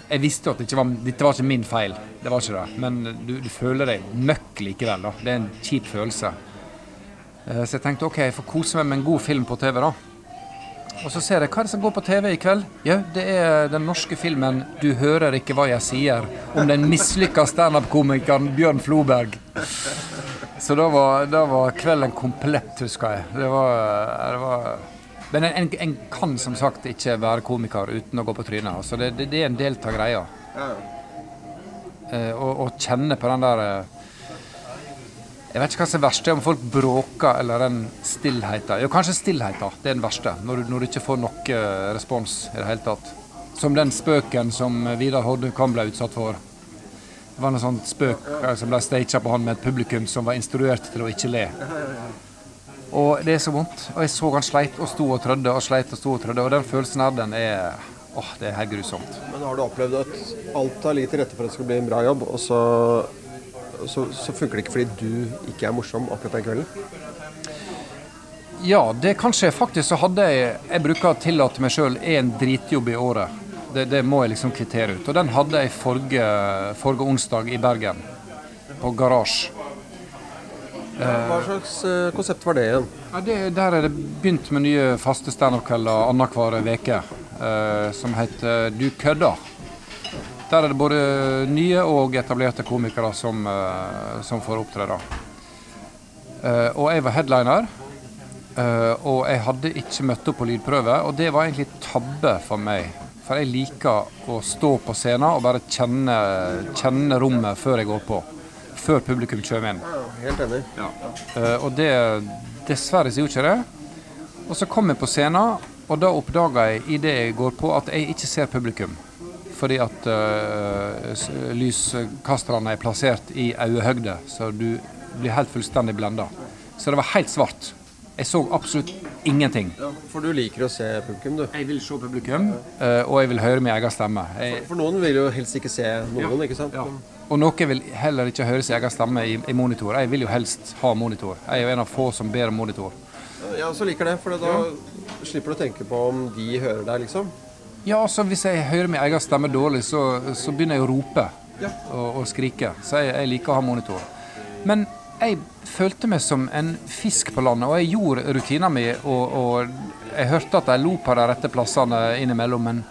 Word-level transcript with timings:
jeg 0.09 0.21
visste 0.23 0.53
at 0.53 0.61
det 0.61 0.69
ikke 0.69 0.81
var, 0.81 0.97
dette 1.05 1.27
var 1.27 1.37
ikke 1.37 1.51
min 1.51 1.67
feil. 1.67 1.95
Det 2.23 2.33
var 2.33 2.43
ikke 2.45 2.57
det. 2.57 2.81
Men 2.81 2.99
du, 3.27 3.37
du 3.43 3.51
føler 3.53 3.89
deg 3.95 4.09
møkk 4.15 4.65
likevel. 4.69 5.07
da. 5.09 5.15
Det 5.21 5.33
er 5.33 5.39
en 5.43 5.53
kjip 5.65 5.87
følelse. 5.91 6.33
Så 7.45 7.77
jeg 7.77 7.85
tenkte 7.85 8.09
OK, 8.09 8.19
jeg 8.25 8.35
får 8.37 8.47
kose 8.49 8.79
meg 8.81 8.89
med 8.89 9.01
en 9.01 9.07
god 9.11 9.21
film 9.21 9.45
på 9.49 9.57
TV, 9.61 9.81
da. 9.85 9.93
Og 11.05 11.11
så 11.13 11.21
ser 11.21 11.43
jeg 11.43 11.51
hva 11.53 11.61
er 11.61 11.67
det 11.67 11.73
som 11.75 11.83
går 11.83 11.93
på 11.93 12.03
TV 12.07 12.31
i 12.33 12.39
kveld. 12.41 12.63
Ja, 12.87 13.01
det 13.13 13.25
er 13.29 13.69
den 13.73 13.85
norske 13.85 14.17
filmen 14.17 14.63
'Du 14.81 14.95
hører 14.95 15.35
ikke 15.37 15.57
hva 15.57 15.67
jeg 15.69 15.83
sier' 15.85 16.29
om 16.55 16.69
den 16.69 16.87
mislykka 16.89 17.45
standup-komikeren 17.51 18.55
Bjørn 18.57 18.81
Floberg. 18.81 19.37
Så 20.59 20.75
da 20.79 20.89
var, 20.89 21.27
da 21.27 21.45
var, 21.45 21.75
kvelden 21.77 22.15
komplett, 22.17 22.81
husker 22.81 23.19
jeg. 23.19 23.25
Det 23.35 23.49
var, 23.53 24.33
det 24.33 24.41
var 24.41 24.79
Men 25.35 25.49
en, 25.49 25.69
en, 25.83 25.97
kan 26.15 26.37
som 26.39 26.55
sagt 26.55 26.85
ikke 26.87 27.17
være 27.19 27.43
komiker 27.43 27.91
uten 27.91 28.21
å 28.23 28.25
gå 28.27 28.35
på 28.37 28.45
trynet. 28.47 28.71
Altså 28.71 28.99
det, 29.01 29.17
det, 29.19 29.27
det, 29.33 29.41
er 29.43 29.49
en 29.51 29.59
del 29.59 29.75
av 29.83 29.97
greia. 29.97 30.21
Ja. 30.55 30.69
Eh, 32.15 32.31
å 32.39 32.69
kjenne 32.79 33.17
på 33.19 33.31
den 33.33 33.43
der 33.43 33.63
eh, 33.65 33.95
jeg 35.55 35.63
vet 35.63 35.75
ikke 35.75 35.85
hva 35.85 35.87
som 35.91 36.01
er 36.01 36.03
verst, 36.09 36.29
om 36.33 36.41
folk 36.43 36.63
bråker 36.71 37.41
eller 37.41 37.63
den 37.63 37.77
stillheten. 38.03 38.81
Jo, 38.83 38.89
kanskje 38.91 39.13
stillheten. 39.15 39.77
Det 39.83 39.91
er 39.91 39.95
den 39.95 40.03
verste. 40.03 40.33
Når 40.43 40.63
du, 40.63 40.71
når 40.71 40.83
du, 40.83 40.87
ikke 40.89 41.03
får 41.03 41.21
noe 41.23 41.59
respons 41.95 42.35
i 42.53 42.57
det 42.57 42.67
hele 42.67 42.83
tatt. 42.83 43.13
Som 43.59 43.75
den 43.75 43.91
spøken 43.95 44.51
som 44.55 44.81
Vidar 44.99 45.23
Hodnekam 45.23 45.75
ble 45.75 45.89
utsatt 45.93 46.15
for. 46.15 46.39
Det 47.35 47.43
var 47.43 47.55
en 47.55 47.63
sånn 47.63 47.79
spøk 47.87 48.27
eh, 48.41 48.53
som 48.59 48.71
ble 48.71 48.83
staged 48.83 49.23
på 49.23 49.35
han 49.35 49.47
med 49.47 49.57
et 49.57 49.67
publikum 49.67 50.07
som 50.11 50.27
var 50.27 50.39
instruert 50.39 50.91
til 50.91 51.07
å 51.07 51.11
ikke 51.11 51.31
le. 51.31 51.49
Og 52.95 53.25
det 53.27 53.35
er 53.35 53.43
så 53.43 53.51
vondt. 53.55 53.89
Og 53.97 54.05
jeg 54.05 54.13
så 54.15 54.31
han 54.37 54.47
sleit 54.47 54.79
og 54.79 54.89
sto 54.91 55.09
og 55.11 55.21
trødde 55.25 55.51
og 55.51 55.65
sleit 55.65 55.93
og 55.93 55.99
sto 55.99 56.15
og 56.15 56.23
trødde. 56.23 56.47
Og 56.47 56.55
den 56.55 56.65
følelsen 56.69 57.03
her, 57.03 57.19
den 57.19 57.35
er 57.35 57.75
åh, 58.15 58.31
det 58.39 58.49
er 58.51 58.57
helt 58.61 58.71
grusomt. 58.77 59.21
Men 59.33 59.43
har 59.43 59.59
du 59.59 59.65
opplevd 59.65 59.99
at 60.05 60.15
alt 60.55 60.87
har 60.87 60.97
ligget 60.97 61.15
til 61.15 61.23
rette 61.25 61.37
for 61.37 61.45
at 61.45 61.51
det 61.51 61.59
skal 61.59 61.69
bli 61.71 61.81
en 61.83 61.91
bra 61.91 62.05
jobb, 62.07 62.23
og 62.29 62.41
så 62.41 62.61
så, 63.87 64.07
så, 64.13 64.33
funker 64.33 64.57
det 64.57 64.65
ikke 64.65 64.73
fordi 64.73 64.87
du 65.01 65.51
ikke 65.51 65.69
er 65.69 65.75
morsom 65.75 66.07
akkurat 66.13 66.39
den 66.39 66.45
kvelden? 66.47 66.67
Ja, 68.65 68.81
det 68.97 69.17
kan 69.21 69.35
skje. 69.37 69.51
Faktisk 69.53 69.91
så 69.91 69.99
hadde 70.01 70.25
jeg 70.31 70.55
Jeg 70.71 70.85
bruker 70.87 71.11
å 71.11 71.19
tillate 71.21 71.61
meg 71.61 71.75
sjøl 71.75 71.99
én 72.01 72.31
dritjobb 72.41 72.89
i 72.89 72.97
året. 72.97 73.43
Det, 73.75 73.89
det, 73.91 74.05
må 74.07 74.23
jeg 74.23 74.37
liksom 74.37 74.55
kvittere 74.55 74.97
ut. 74.97 75.09
Og 75.11 75.17
den 75.19 75.33
hadde 75.35 75.65
jeg 75.65 75.75
forrige, 75.75 76.29
forrige 76.81 77.09
onsdag 77.11 77.51
i 77.51 77.59
Bergen, 77.61 77.99
på 78.81 78.95
Garasje. 78.97 79.51
Hva 80.95 81.41
slags 81.43 81.73
uh, 81.85 82.11
konsept 82.15 82.45
var 82.47 82.55
det 82.55 82.65
igjen? 82.69 82.85
Ja, 83.11 83.21
det, 83.27 83.37
der 83.57 83.77
er 83.77 83.87
det 83.87 83.91
begynt 84.23 84.51
med 84.55 84.63
nye 84.63 84.85
faste 85.03 85.33
standup-kvelder 85.35 86.11
annenhver 86.11 86.61
uke, 86.63 87.01
uh, 87.41 87.89
som 87.97 88.15
heter 88.15 88.71
Du 88.75 88.87
kødder. 88.99 89.41
Der 90.51 90.63
er 90.63 90.71
det 90.71 90.79
både 90.79 90.99
nye 91.51 91.83
og 91.83 92.15
etablerte 92.15 92.63
komikere 92.67 93.11
som, 93.17 93.43
uh, 93.47 94.21
som 94.23 94.43
får 94.45 94.63
opptre. 94.63 95.01
og 96.77 96.93
jeg 96.93 97.03
var 97.03 97.11
headliner. 97.11 97.67
og 99.03 99.27
jeg 99.27 99.41
hadde 99.41 99.71
ikke 99.81 100.05
møtt 100.05 100.29
opp 100.29 100.37
på 100.39 100.45
lydprøve, 100.45 101.01
og 101.03 101.17
det 101.17 101.33
var 101.33 101.45
egentlig 101.45 101.67
tabbe 101.81 102.39
for 102.47 102.57
meg. 102.57 102.93
For 103.25 103.41
jeg 103.41 103.49
liker 103.49 104.29
å 104.29 104.41
stå 104.45 104.77
på 104.85 104.95
scenen 104.95 105.27
og 105.31 105.43
bare 105.43 105.65
kjenne, 105.65 106.19
kjenne 106.77 107.19
rommet 107.19 107.59
før 107.59 107.81
jeg 107.81 107.89
går 107.89 108.05
på 108.07 108.23
før 108.85 109.01
publikum 109.05 109.43
kommer 109.45 109.75
inn. 109.75 109.83
Ja, 109.85 110.03
helt 110.25 110.43
enig. 110.47 110.61
Ja. 110.79 110.91
Uh, 111.37 111.65
og 111.65 111.73
det 111.79 111.91
Dessverre 112.69 113.13
så 113.13 113.23
gjorde 113.23 113.35
ikke 113.35 113.49
det. 113.49 113.85
Og 114.49 114.57
så 114.59 114.69
kom 114.69 114.93
jeg 114.93 115.01
på 115.01 115.09
scenen, 115.09 115.65
og 115.85 116.01
da 116.01 116.13
oppdaga 116.13 116.69
jeg 116.71 116.85
i 116.89 117.01
det 117.01 117.13
jeg 117.13 117.37
går 117.37 117.57
på, 117.61 117.73
at 117.77 117.91
jeg 117.93 118.13
ikke 118.15 118.29
ser 118.29 118.51
publikum. 118.53 118.97
Fordi 119.55 119.79
at 119.81 120.09
uh, 120.11 121.55
lyskasterne 121.57 122.75
er 122.75 122.81
plassert 122.81 123.33
i 123.33 123.53
øyehøgde, 123.55 124.19
så 124.29 124.51
du 124.53 124.75
blir 125.21 125.33
helt 125.33 125.53
fullstendig 125.53 125.97
blenda. 125.97 126.29
Så 126.79 126.91
det 126.91 127.01
var 127.01 127.13
helt 127.15 127.31
svart. 127.33 127.73
Jeg 128.15 128.29
så 128.31 128.45
absolutt 128.55 128.93
ingenting. 129.27 129.73
Ja, 129.79 129.89
for 130.13 130.23
du 130.23 130.31
liker 130.37 130.67
å 130.67 130.71
se 130.71 130.87
publikum, 131.07 131.39
du? 131.41 131.45
Jeg 131.49 131.67
vil 131.67 131.81
se 131.83 131.97
publikum, 131.99 132.53
uh, 132.79 133.03
og 133.09 133.23
jeg 133.23 133.33
vil 133.33 133.43
høre 133.43 133.65
min 133.65 133.73
egen 133.75 133.95
stemme. 133.95 134.27
Jeg... 134.39 134.61
For, 134.61 134.75
for, 134.75 134.83
noen 134.85 135.01
vil 135.03 135.19
jo 135.23 135.25
helst 135.35 135.59
ikke 135.59 135.73
se 135.73 135.89
noen, 136.13 136.37
ja, 136.37 136.47
ikke 136.47 136.59
sant? 136.59 136.77
Ja. 136.77 137.14
Og 137.29 137.41
noen 137.41 137.71
vil 137.71 137.81
heller 137.97 138.29
ikke 138.29 138.47
høre 138.47 138.65
sin 138.65 138.77
egen 138.77 138.93
stemme 138.93 139.25
i, 139.25 139.39
i, 139.39 139.55
monitor. 139.57 139.97
Jeg 139.97 140.11
vil 140.13 140.27
jo 140.27 140.31
helst 140.31 140.75
ha 140.83 140.93
monitor. 140.99 141.39
Jeg 141.47 141.63
er 141.63 141.65
jo 141.65 141.73
en 141.73 141.83
av 141.85 141.89
få 141.91 142.11
som 142.13 142.31
ber 142.33 142.51
om 142.53 142.59
monitor. 142.61 142.93
Ja, 143.59 143.71
så 143.77 143.87
liker 143.89 144.09
det, 144.09 144.19
for 144.23 144.37
da 144.41 144.51
ja. 144.51 145.25
slipper 145.25 145.53
du 145.53 145.57
å 145.57 145.61
tenke 145.63 145.87
på 145.89 146.01
om 146.11 146.27
de 146.37 146.59
hører 146.61 146.85
deg, 146.85 147.05
liksom. 147.07 147.31
Ja, 147.85 148.01
altså 148.01 148.25
hvis 148.29 148.45
jeg 148.49 148.65
hører 148.71 148.89
min 148.89 149.01
egen 149.03 149.21
stemme 149.21 149.51
dårlig, 149.53 149.83
så, 149.85 150.03
så 150.37 150.53
begynner 150.53 150.79
jeg 150.79 150.87
å 150.87 150.91
rope 150.91 151.25
ja. 151.61 151.71
og, 151.93 152.21
og, 152.21 152.29
skrike. 152.29 152.73
Så 152.85 153.03
jeg, 153.03 153.13
jeg, 153.13 153.31
liker 153.35 153.53
å 153.53 153.59
ha 153.59 153.65
monitor. 153.65 154.07
Men 154.69 154.87
jeg 155.21 155.39
følte 155.69 156.09
meg 156.11 156.23
som 156.25 156.49
en 156.53 156.73
fisk 156.89 157.33
på 157.37 157.45
landet, 157.45 157.69
og 157.69 157.81
jeg 157.81 157.93
gjorde 157.93 158.37
rutina 158.37 158.73
mi, 158.73 158.87
og, 159.05 159.37
og 159.41 160.15
jeg 160.15 160.33
hørte 160.33 160.61
at 160.61 160.73
de 160.73 160.81
lo 160.81 160.97
på 161.05 161.17
de 161.17 161.29
rette 161.29 161.53
plassene 161.53 162.03
innimellom. 162.23 162.71
men 162.71 162.85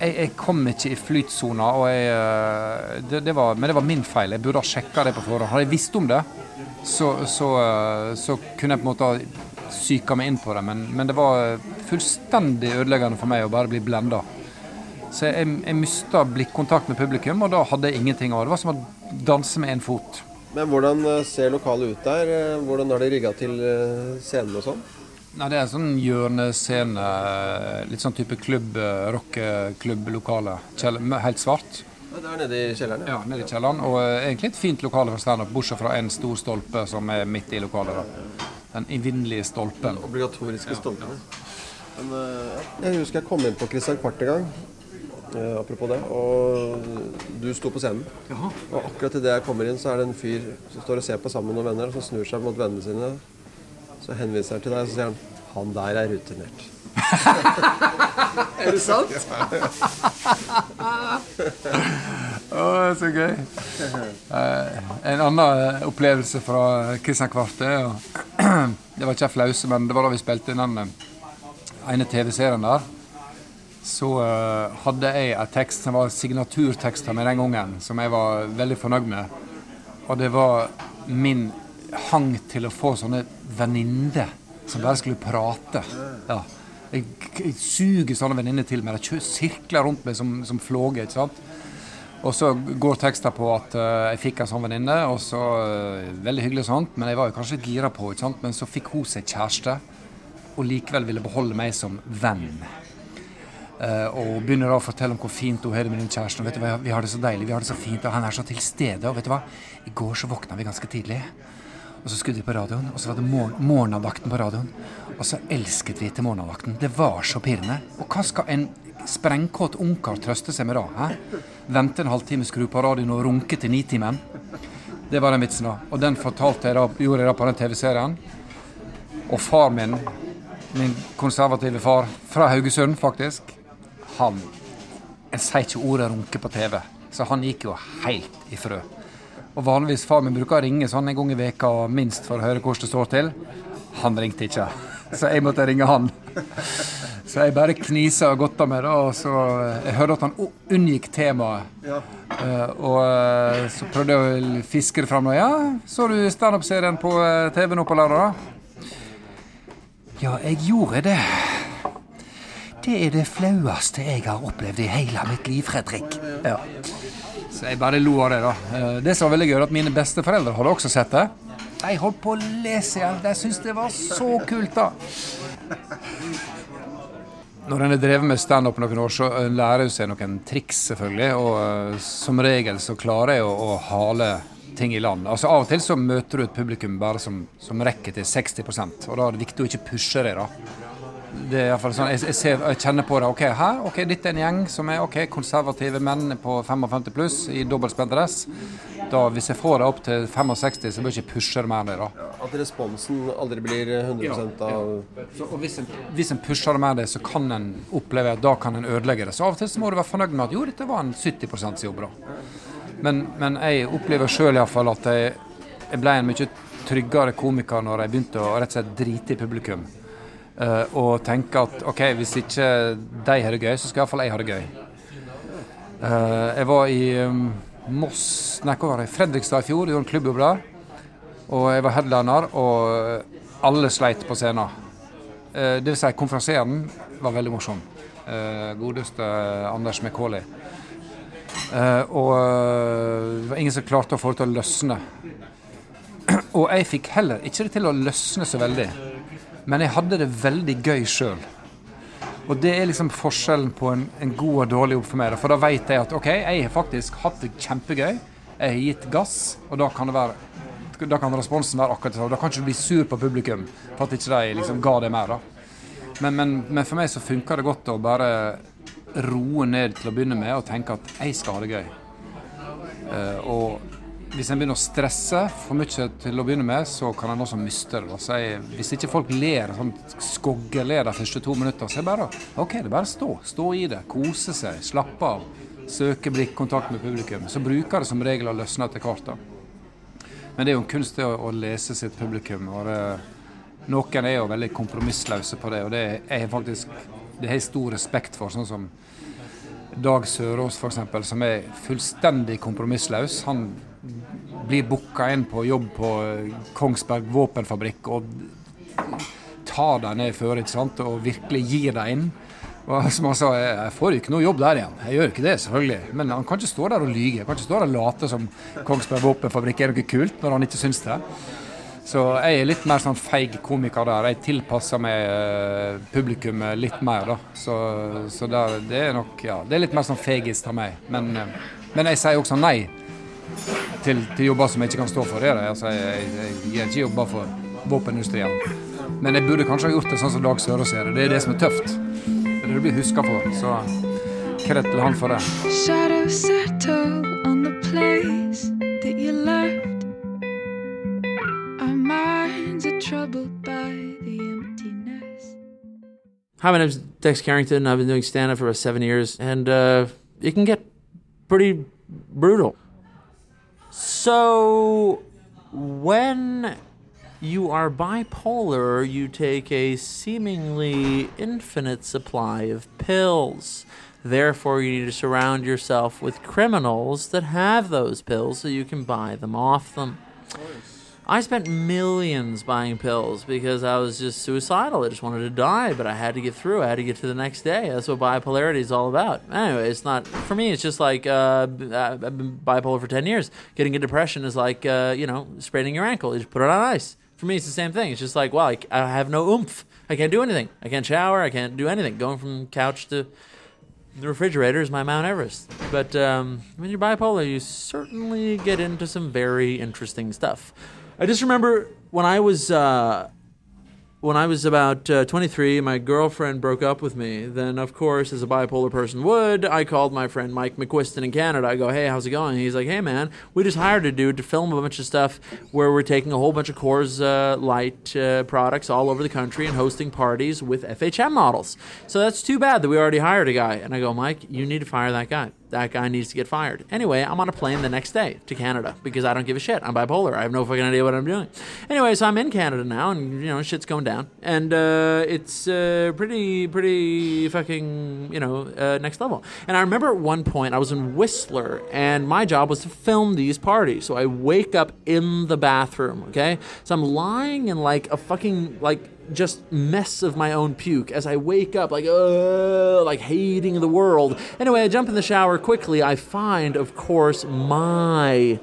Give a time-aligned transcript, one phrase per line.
[0.00, 4.34] jeg, jeg, kom ikke i flytsona, eh, men det var min feil.
[4.34, 5.50] Jeg burde ha sjekka det på forhånd.
[5.50, 6.20] Hadde jeg visst om det,
[6.86, 9.10] så, så, eh, så kunne jeg på en måte
[9.70, 10.64] psyka meg inn på det.
[10.66, 11.60] Men, men, det var
[11.90, 14.22] fullstendig ødeleggende for meg å bare bli blenda.
[15.10, 18.50] Så jeg, jeg mista blikkontakt med publikum, og da hadde jeg ingenting av det.
[18.50, 20.22] Det var som å danse med én fot.
[20.56, 22.32] Men hvordan eh, ser lokalet ut der?
[22.64, 23.60] Hvordan har de rigga til
[24.24, 24.80] scenen og sånn?
[25.38, 27.04] Nei, Det er en sånn hjørnescene,
[27.90, 28.74] litt sånn type klubb,
[29.14, 30.56] rockeklubblokale.
[31.22, 31.84] Helt svart.
[32.10, 33.04] Det er nede i kjelleren?
[33.06, 33.82] Ja, ja nede i kjelleren.
[33.86, 37.22] Og uh, egentlig et fint lokale for standup, bortsett fra en stor stolpe som er
[37.30, 38.00] midt i lokalet.
[38.00, 38.48] da.
[38.72, 40.00] Den evinnelige stolpen.
[40.00, 41.14] Den obligatoriske stolpen.
[41.14, 41.46] Ja.
[42.00, 42.12] Men,
[42.82, 44.50] jeg husker jeg kom inn på Christian Kvart en gang.
[45.30, 46.00] Uh, apropos det.
[46.10, 46.90] Og
[47.42, 48.02] du sto på scenen.
[48.30, 48.50] Jaha.
[48.72, 51.22] Og akkurat idet jeg kommer inn, så er det en fyr som står og ser
[51.22, 53.14] på sammen med noen venner, og så snur seg mot vennene sine
[54.10, 55.18] så henviser han til deg, og så sier han
[55.50, 56.62] 'Han der er rutinert'.
[58.60, 59.10] er det sant?
[62.50, 63.34] Å, oh, så gøy.
[64.30, 64.66] Uh,
[65.06, 67.68] en annen eh, opplevelse fra Kristian Kvarte
[68.98, 70.90] Det var ikke en flause, men det var da vi spilte inn den eh,
[71.94, 72.80] ene TV-serien der.
[73.86, 78.50] Så uh, hadde jeg en tekst som var signaturteksten min den gangen, som jeg var
[78.58, 79.24] veldig fornøyd med.
[80.08, 80.68] Og det var
[81.06, 81.52] min
[82.10, 83.24] hang til å få sånne
[83.58, 84.36] venninner
[84.70, 85.82] som bare skulle prate.
[86.28, 86.40] Ja.
[86.90, 87.04] Jeg,
[87.38, 88.98] jeg suger sånne venninner til meg.
[88.98, 91.06] De sirkler rundt meg som, som flåger.
[91.06, 91.40] ikke sant?
[92.20, 96.10] Og så går teksten på at uh, jeg fikk en sånn venninne, og så uh,
[96.20, 98.42] Veldig hyggelig sånt, men jeg var jo kanskje litt gira på ikke sant?
[98.44, 99.78] Men så fikk hun seg kjæreste,
[100.58, 102.50] og likevel ville beholde meg som venn.
[103.80, 106.44] Uh, og begynner da å fortelle om hvor fint hun har det med den kjæresten.
[106.44, 108.12] Og vet du hva, Vi har det så deilig, vi har det så fint, og
[108.12, 109.08] han er så til stede.
[109.08, 109.40] Og vet du hva,
[109.88, 111.22] i går så våkna vi ganske tidlig.
[112.04, 114.68] Og så skrudde vi på radioen, og så var det mor morgenandakten på radioen.
[115.18, 116.78] Og så elsket vi til morgenandakten.
[116.80, 117.76] Det var så pirrende.
[118.00, 118.68] Og hva skal en
[119.08, 120.86] sprengkåt ungkar trøste seg med da?
[120.96, 121.40] Hæ?
[121.76, 124.18] Vente en halvtime, skru på radioen og runke til nitimen?
[125.10, 125.76] Det var den vitsen, da.
[125.90, 128.16] Og den fortalte jeg da, gjorde jeg da på den TV-serien.
[129.30, 129.98] Og far min,
[130.78, 133.52] min konservative far, fra Haugesund faktisk,
[134.16, 134.40] han
[135.30, 136.72] Jeg sier ikke ordet runke på TV,
[137.14, 138.80] så han gikk jo helt i frø.
[139.60, 142.46] Og vanligvis far min bruker å ringe sånn en gang i veka minst for å
[142.46, 143.26] høre hvordan det står til.
[144.00, 144.70] Han ringte ikke,
[145.12, 146.06] så jeg måtte ringe han.
[147.28, 149.30] Så jeg bare knisa og godta meg, da, og så
[149.62, 150.32] eh, Jeg hørte at han
[150.74, 151.68] unngikk temaet.
[151.84, 152.00] Ja.
[152.30, 155.28] Uh, og uh, så prøvde jeg å fiske det fram.
[155.28, 155.50] Og, ja,
[155.86, 157.12] så du standup-serien på
[157.54, 158.40] TV nå på lørdag?
[160.24, 161.20] Ja, jeg gjorde det.
[162.80, 166.16] Det er det flaueste jeg har opplevd i hele mitt liv, Fredrik.
[166.48, 166.56] Ja.
[167.60, 168.52] Jeg bare lo av det, da.
[168.76, 171.26] Eh, det som var veldig gøy, at mine besteforeldre hadde også sett det.
[171.80, 173.20] De holdt på å lese igjen.
[173.24, 174.90] De syntes det var så kult, da.
[177.70, 181.28] Når en har drevet med standup noen år, så lærer en seg noen triks, selvfølgelig.
[181.38, 184.30] Og uh, som regel så klarer jeg å, å, hale
[184.76, 185.28] ting i land.
[185.28, 188.64] Altså Av og til så møter du et publikum bare som, som rekker til 60
[189.10, 190.34] og da er det viktig å ikke pushe det.
[190.38, 190.89] da
[191.50, 193.28] det er iallfall sånn, jeg, jeg, ser, jeg, kjenner på det.
[193.30, 197.36] Ok, her, ok, dette er en gjeng som er ok, konservative menn på 55 pluss
[197.52, 198.36] i dobbeltspent dress.
[199.10, 201.86] da, hvis jeg får det opp til 65, så bør jeg ikke pushe det mer
[201.88, 202.08] det da.
[202.46, 204.90] At responsen aldri blir 100 av
[205.36, 208.42] så, og hvis en, hvis en pusher det med det, så kan en oppleve at
[208.42, 209.36] da kan en ødelegge det.
[209.36, 211.14] Så av og til så må du være fornøyd med at jo, dette var en
[211.14, 212.04] 70% jobb.
[212.06, 212.34] da.
[213.00, 215.32] Men, men jeg opplever sjøl iallfall at jeg,
[215.90, 216.50] jeg ble en mye
[216.90, 219.86] tryggere komiker når jeg begynte å rett og slett drite i publikum.
[220.60, 222.64] Uh, og tenke at OK, hvis ikke
[223.24, 224.66] de har det gøy, så skal iallfall jeg ha det gøy.
[226.02, 227.46] Uh, jeg var i um,
[227.96, 228.24] Moss,
[228.68, 229.12] nei, hvor var jeg?
[229.14, 230.42] Fredrikstad i fjor, gjorde en klubbjobb.
[231.56, 234.76] Og jeg var headliner, og alle sleit på scenen.
[235.50, 236.84] Det vil si, konferansieren
[237.24, 237.80] var veldig morsom.
[238.78, 239.26] godeste
[239.72, 240.44] Anders McCauley.
[242.14, 245.00] Og det var ingen som klarte å få det til å løsne.
[246.60, 249.09] og jeg fikk heller ikke det til å løsne så veldig.
[249.66, 251.40] Men jeg hadde det veldig gøy sjøl.
[252.50, 255.36] Og det er liksom forskjellen på en, en god og dårlig jobb for meg.
[255.38, 258.16] For da vet jeg at OK, jeg har faktisk hatt det kjempegøy.
[258.60, 259.36] Jeg har gitt gass,
[259.68, 260.34] og da kan være
[261.08, 262.32] da kan responsen være akkurat sånn.
[262.32, 263.62] Da kan ikke du bli sur på publikum
[263.94, 265.32] for at ikke de liksom ga det mer.
[265.32, 265.38] da.
[266.20, 268.28] Men, men, men for meg så funker det godt å bare
[269.30, 271.86] roe ned til å begynne med og tenke at jeg skal ha det gøy.
[273.10, 273.99] Uh, og
[274.30, 277.58] hvis en begynner å stresse for mye til å begynne med, så kan en også
[277.58, 278.18] miste det.
[278.22, 279.90] Så jeg, hvis ikke folk ler sånn
[280.22, 282.28] skoggeler de første to minutter, så er det bare
[282.62, 283.30] OK, bare stå.
[283.50, 284.04] Stå i det.
[284.10, 284.78] Kose seg.
[284.86, 285.42] Slappe av.
[285.90, 287.48] Søke blikkontakt med publikum.
[287.50, 289.32] Så bruker det som regel å løsne etter hvert.
[290.54, 292.70] Men det er jo en kunst å, å lese sitt publikum.
[292.70, 293.00] og det,
[293.90, 296.94] Noen er jo veldig kompromissløse på det, og det er faktisk
[297.40, 298.52] det har jeg stor respekt for.
[298.52, 298.86] Sånn som
[299.96, 303.40] Dag Sørås, f.eks., som er fullstendig kompromissløs.
[303.48, 303.64] Han
[304.68, 308.28] blir booka inn på jobb på eh, Kongsberg våpenfabrikk og
[309.68, 311.02] tar deg ned før ikke sant?
[311.02, 312.28] og virkelig gir deg inn.
[312.90, 315.00] Og som han sa, jeg får ikke noe jobb der igjen.
[315.06, 316.00] Jeg gjør ikke det, selvfølgelig.
[316.20, 317.40] Men han kan ikke stå der og lyge.
[317.42, 318.46] Han kan ikke stå der og late som
[318.86, 321.18] Kongsberg våpenfabrikk er noe kult når han ikke syns det.
[322.10, 324.26] Så jeg er litt mer sånn feig komiker der.
[324.32, 327.36] Jeg tilpasser meg uh, publikummet litt mer, da.
[327.54, 327.76] Så,
[328.34, 330.96] så der, det er nok Ja, det er litt mer sånn feigist av meg.
[331.12, 331.46] Men, uh,
[331.94, 332.88] men, jeg sier også nei
[334.02, 335.46] til, til, jobber som jeg ikke kan stå for.
[335.46, 335.54] Det.
[335.70, 337.46] Altså, jeg, jeg, jeg ikke jobber for
[337.94, 338.58] våpenindustrien.
[339.22, 341.14] Men jeg burde kanskje ha gjort det sånn som Dag Sørås gjør det.
[341.14, 341.94] Det er det som er tøft.
[342.26, 343.50] Det er det du blir huska for.
[343.62, 343.78] Så
[344.66, 345.38] kred til han for det.
[352.80, 353.90] Troubled by
[354.22, 355.54] the emptiness.
[356.60, 357.86] Hi, my name is Dex Carrington.
[357.86, 360.06] I've been doing stand up for about seven years, and uh,
[360.40, 360.86] it can get
[361.46, 362.76] pretty brutal.
[363.90, 365.22] So,
[365.72, 366.78] when
[367.42, 373.84] you are bipolar, you take a seemingly infinite supply of pills.
[374.24, 379.04] Therefore, you need to surround yourself with criminals that have those pills so you can
[379.04, 380.16] buy them off them.
[381.30, 385.04] I spent millions buying pills because I was just suicidal.
[385.04, 386.82] I just wanted to die, but I had to get through.
[386.82, 387.88] I had to get to the next day.
[387.88, 389.40] That's what bipolarity is all about.
[389.48, 390.72] Anyway, it's not for me.
[390.72, 391.78] It's just like uh, I've
[392.36, 393.52] been bipolar for ten years.
[393.76, 396.32] Getting a depression is like uh, you know spraining your ankle.
[396.32, 397.16] You just put it on ice.
[397.36, 398.10] For me, it's the same thing.
[398.10, 399.84] It's just like, well, I, I have no oomph.
[400.08, 400.68] I can't do anything.
[400.82, 401.42] I can't shower.
[401.42, 402.18] I can't do anything.
[402.18, 403.28] Going from couch to
[404.18, 405.70] the refrigerator is my Mount Everest.
[405.92, 410.74] But um, when you're bipolar, you certainly get into some very interesting stuff.
[411.22, 413.28] I just remember when I was uh,
[414.20, 417.44] when I was about uh, 23, my girlfriend broke up with me.
[417.44, 421.30] Then, of course, as a bipolar person would, I called my friend Mike McQuiston in
[421.30, 421.68] Canada.
[421.68, 424.38] I go, "Hey, how's it going?" He's like, "Hey, man, we just hired a dude
[424.38, 425.38] to film a bunch of stuff
[425.72, 429.28] where we're taking a whole bunch of Coors uh, Light uh, products all over the
[429.28, 431.76] country and hosting parties with FHM models.
[432.06, 434.64] So that's too bad that we already hired a guy." And I go, "Mike, you
[434.64, 436.84] need to fire that guy." That guy needs to get fired.
[436.90, 439.60] Anyway, I'm on a plane the next day to Canada because I don't give a
[439.60, 439.82] shit.
[439.82, 440.34] I'm bipolar.
[440.34, 441.48] I have no fucking idea what I'm doing.
[441.88, 445.66] Anyway, so I'm in Canada now, and you know shit's going down, and uh, it's
[445.68, 449.42] uh, pretty, pretty fucking you know uh, next level.
[449.66, 452.88] And I remember at one point I was in Whistler, and my job was to
[452.88, 454.04] film these parties.
[454.04, 456.24] So I wake up in the bathroom.
[456.28, 461.10] Okay, so I'm lying in like a fucking like just mess of my own puke
[461.10, 464.38] as I wake up, like, uh, like hating the world.
[464.58, 466.02] Anyway, I jump in the shower quickly.
[466.02, 468.60] I find, of course, my